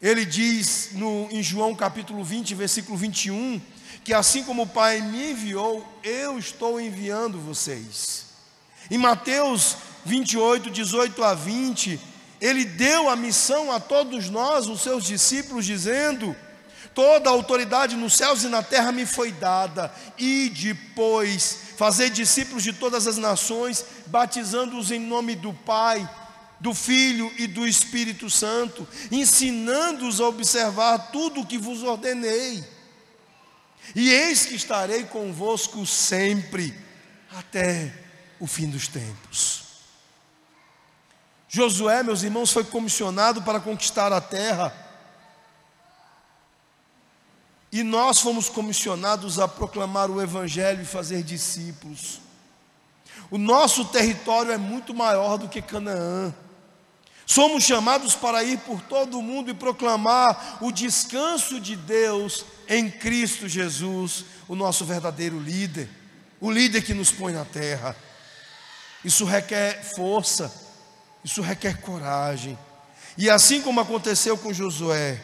Ele 0.00 0.24
diz 0.24 0.90
no, 0.92 1.28
em 1.30 1.42
João 1.42 1.74
capítulo 1.74 2.22
20, 2.22 2.54
versículo 2.54 2.96
21, 2.96 3.60
que 4.04 4.14
assim 4.14 4.44
como 4.44 4.62
o 4.62 4.66
Pai 4.66 5.00
me 5.00 5.32
enviou, 5.32 5.84
eu 6.04 6.38
estou 6.38 6.80
enviando 6.80 7.40
vocês. 7.40 8.26
Em 8.90 8.96
Mateus 8.96 9.76
28, 10.04 10.70
18 10.70 11.24
a 11.24 11.34
20, 11.34 12.00
ele 12.40 12.64
deu 12.64 13.08
a 13.10 13.16
missão 13.16 13.72
a 13.72 13.80
todos 13.80 14.30
nós, 14.30 14.68
os 14.68 14.82
seus 14.82 15.02
discípulos, 15.04 15.66
dizendo: 15.66 16.34
Toda 16.94 17.28
a 17.28 17.32
autoridade 17.32 17.96
nos 17.96 18.16
céus 18.16 18.44
e 18.44 18.48
na 18.48 18.62
terra 18.62 18.92
me 18.92 19.04
foi 19.04 19.32
dada, 19.32 19.92
e 20.16 20.48
depois 20.50 21.58
fazer 21.76 22.10
discípulos 22.10 22.62
de 22.62 22.72
todas 22.72 23.08
as 23.08 23.16
nações, 23.16 23.84
batizando-os 24.06 24.92
em 24.92 25.00
nome 25.00 25.34
do 25.34 25.52
Pai, 25.52 26.08
do 26.60 26.74
Filho 26.74 27.32
e 27.38 27.46
do 27.46 27.66
Espírito 27.66 28.28
Santo, 28.28 28.86
ensinando-os 29.10 30.20
a 30.20 30.26
observar 30.26 31.10
tudo 31.12 31.40
o 31.40 31.46
que 31.46 31.56
vos 31.56 31.82
ordenei. 31.82 32.64
E 33.94 34.10
eis 34.10 34.46
que 34.46 34.54
estarei 34.54 35.04
convosco 35.04 35.86
sempre, 35.86 36.74
até 37.30 37.92
o 38.40 38.46
fim 38.46 38.68
dos 38.68 38.88
tempos. 38.88 39.62
Josué, 41.48 42.02
meus 42.02 42.22
irmãos, 42.22 42.52
foi 42.52 42.64
comissionado 42.64 43.42
para 43.42 43.60
conquistar 43.60 44.12
a 44.12 44.20
terra. 44.20 44.74
E 47.72 47.82
nós 47.82 48.20
fomos 48.20 48.48
comissionados 48.48 49.38
a 49.38 49.46
proclamar 49.46 50.10
o 50.10 50.20
Evangelho 50.20 50.82
e 50.82 50.86
fazer 50.86 51.22
discípulos. 51.22 52.20
O 53.30 53.38
nosso 53.38 53.84
território 53.86 54.52
é 54.52 54.58
muito 54.58 54.94
maior 54.94 55.36
do 55.38 55.48
que 55.48 55.62
Canaã. 55.62 56.34
Somos 57.28 57.62
chamados 57.62 58.14
para 58.14 58.42
ir 58.42 58.56
por 58.60 58.80
todo 58.80 59.18
o 59.18 59.22
mundo 59.22 59.50
e 59.50 59.54
proclamar 59.54 60.60
o 60.62 60.72
descanso 60.72 61.60
de 61.60 61.76
Deus 61.76 62.42
em 62.66 62.90
Cristo 62.90 63.46
Jesus, 63.46 64.24
o 64.48 64.56
nosso 64.56 64.82
verdadeiro 64.86 65.38
líder, 65.38 65.90
o 66.40 66.50
líder 66.50 66.80
que 66.80 66.94
nos 66.94 67.10
põe 67.10 67.34
na 67.34 67.44
terra. 67.44 67.94
Isso 69.04 69.26
requer 69.26 69.84
força, 69.94 70.50
isso 71.22 71.42
requer 71.42 71.82
coragem. 71.82 72.58
E 73.18 73.28
assim 73.28 73.60
como 73.60 73.78
aconteceu 73.78 74.38
com 74.38 74.50
Josué, 74.50 75.20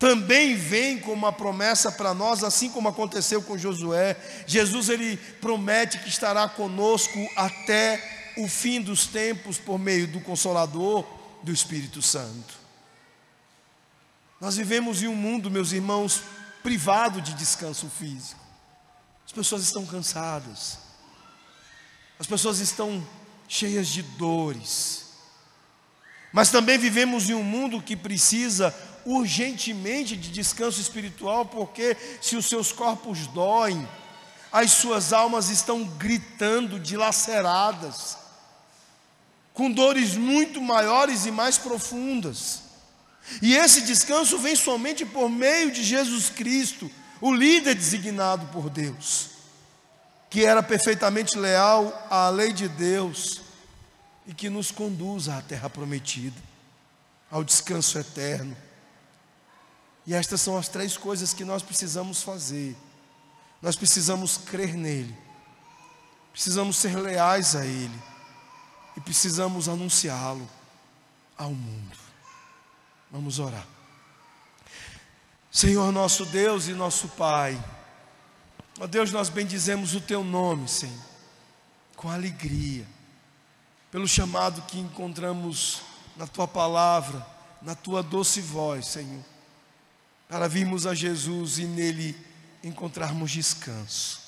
também 0.00 0.56
vem 0.56 0.98
com 0.98 1.12
uma 1.12 1.32
promessa 1.32 1.92
para 1.92 2.12
nós, 2.12 2.42
assim 2.42 2.68
como 2.68 2.88
aconteceu 2.88 3.40
com 3.40 3.56
Josué. 3.56 4.16
Jesus 4.48 4.88
ele 4.88 5.16
promete 5.40 5.98
que 5.98 6.08
estará 6.08 6.48
conosco 6.48 7.20
até 7.36 8.21
o 8.36 8.48
fim 8.48 8.80
dos 8.80 9.06
tempos 9.06 9.58
por 9.58 9.78
meio 9.78 10.06
do 10.06 10.20
Consolador, 10.20 11.04
do 11.42 11.52
Espírito 11.52 12.00
Santo. 12.00 12.54
Nós 14.40 14.56
vivemos 14.56 15.02
em 15.02 15.08
um 15.08 15.14
mundo, 15.14 15.50
meus 15.50 15.72
irmãos, 15.72 16.22
privado 16.62 17.20
de 17.20 17.34
descanso 17.34 17.88
físico. 17.88 18.40
As 19.24 19.32
pessoas 19.32 19.62
estão 19.62 19.86
cansadas. 19.86 20.78
As 22.18 22.26
pessoas 22.26 22.58
estão 22.58 23.06
cheias 23.48 23.88
de 23.88 24.02
dores. 24.02 25.06
Mas 26.32 26.50
também 26.50 26.78
vivemos 26.78 27.28
em 27.28 27.34
um 27.34 27.42
mundo 27.42 27.82
que 27.82 27.94
precisa 27.94 28.74
urgentemente 29.04 30.16
de 30.16 30.30
descanso 30.30 30.80
espiritual, 30.80 31.44
porque 31.46 31.96
se 32.20 32.36
os 32.36 32.46
seus 32.46 32.72
corpos 32.72 33.26
doem, 33.28 33.86
as 34.50 34.72
suas 34.72 35.12
almas 35.12 35.48
estão 35.50 35.84
gritando, 35.84 36.78
dilaceradas, 36.78 38.18
com 39.54 39.70
dores 39.70 40.14
muito 40.14 40.60
maiores 40.60 41.26
e 41.26 41.30
mais 41.30 41.58
profundas. 41.58 42.62
E 43.40 43.54
esse 43.54 43.82
descanso 43.82 44.38
vem 44.38 44.56
somente 44.56 45.04
por 45.04 45.28
meio 45.28 45.70
de 45.70 45.82
Jesus 45.82 46.30
Cristo, 46.30 46.90
o 47.20 47.32
líder 47.32 47.74
designado 47.74 48.46
por 48.46 48.68
Deus, 48.68 49.28
que 50.28 50.44
era 50.44 50.62
perfeitamente 50.62 51.38
leal 51.38 52.06
à 52.10 52.28
lei 52.30 52.52
de 52.52 52.68
Deus 52.68 53.40
e 54.26 54.34
que 54.34 54.48
nos 54.48 54.70
conduz 54.70 55.28
à 55.28 55.40
terra 55.40 55.70
prometida, 55.70 56.40
ao 57.30 57.44
descanso 57.44 57.98
eterno. 57.98 58.56
E 60.06 60.14
estas 60.14 60.40
são 60.40 60.56
as 60.56 60.68
três 60.68 60.96
coisas 60.96 61.32
que 61.32 61.44
nós 61.44 61.62
precisamos 61.62 62.22
fazer. 62.22 62.76
Nós 63.60 63.76
precisamos 63.76 64.36
crer 64.36 64.74
nele, 64.74 65.16
precisamos 66.32 66.76
ser 66.76 66.96
leais 66.96 67.54
a 67.54 67.64
ele 67.64 68.11
e 68.96 69.00
precisamos 69.00 69.68
anunciá-lo 69.68 70.48
ao 71.36 71.50
mundo. 71.50 71.98
Vamos 73.10 73.38
orar. 73.38 73.66
Senhor 75.50 75.92
nosso 75.92 76.24
Deus 76.26 76.66
e 76.68 76.72
nosso 76.72 77.08
Pai, 77.08 77.62
ó 78.80 78.86
Deus, 78.86 79.12
nós 79.12 79.28
bendizemos 79.28 79.94
o 79.94 80.00
Teu 80.00 80.24
nome, 80.24 80.66
Senhor, 80.68 81.04
com 81.94 82.10
alegria, 82.10 82.86
pelo 83.90 84.08
chamado 84.08 84.62
que 84.62 84.78
encontramos 84.78 85.82
na 86.16 86.26
Tua 86.26 86.48
palavra, 86.48 87.26
na 87.60 87.74
Tua 87.74 88.02
doce 88.02 88.40
voz, 88.40 88.86
Senhor 88.86 89.32
para 90.32 90.48
virmos 90.48 90.86
a 90.86 90.94
Jesus 90.94 91.58
e 91.58 91.66
nele 91.66 92.16
encontrarmos 92.64 93.30
descanso. 93.30 94.18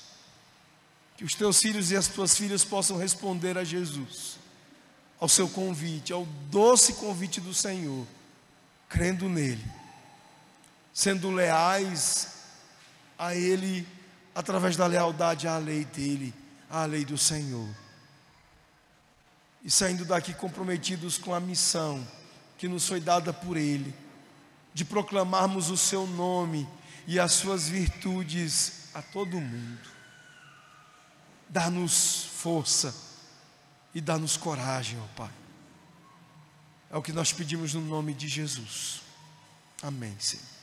Que 1.16 1.24
os 1.24 1.34
teus 1.34 1.58
filhos 1.58 1.90
e 1.90 1.96
as 1.96 2.08
tuas 2.08 2.36
filhas 2.36 2.62
possam 2.62 2.98
responder 2.98 3.56
a 3.56 3.64
Jesus, 3.64 4.36
ao 5.24 5.28
seu 5.28 5.48
convite, 5.48 6.12
ao 6.12 6.26
doce 6.50 6.92
convite 6.92 7.40
do 7.40 7.54
Senhor, 7.54 8.06
crendo 8.90 9.26
nele, 9.26 9.64
sendo 10.92 11.30
leais 11.30 12.28
a 13.18 13.34
Ele 13.34 13.88
através 14.34 14.76
da 14.76 14.86
lealdade 14.86 15.48
à 15.48 15.56
lei 15.56 15.86
dele, 15.86 16.34
à 16.68 16.84
lei 16.84 17.06
do 17.06 17.16
Senhor. 17.16 17.66
E 19.62 19.70
saindo 19.70 20.04
daqui 20.04 20.34
comprometidos 20.34 21.16
com 21.16 21.32
a 21.32 21.40
missão 21.40 22.06
que 22.58 22.68
nos 22.68 22.86
foi 22.86 23.00
dada 23.00 23.32
por 23.32 23.56
Ele 23.56 23.94
de 24.74 24.84
proclamarmos 24.84 25.70
o 25.70 25.76
seu 25.78 26.06
nome 26.06 26.68
e 27.06 27.18
as 27.18 27.32
suas 27.32 27.66
virtudes 27.66 28.90
a 28.92 29.00
todo 29.00 29.40
mundo. 29.40 29.88
Dá-nos 31.48 32.24
força 32.26 33.13
e 33.94 34.00
dá-nos 34.00 34.36
coragem, 34.36 34.98
ó 35.00 35.06
Pai. 35.16 35.30
É 36.90 36.96
o 36.96 37.02
que 37.02 37.12
nós 37.12 37.32
pedimos 37.32 37.74
no 37.74 37.80
nome 37.80 38.12
de 38.12 38.28
Jesus. 38.28 39.02
Amém, 39.82 40.14
Senhor. 40.18 40.53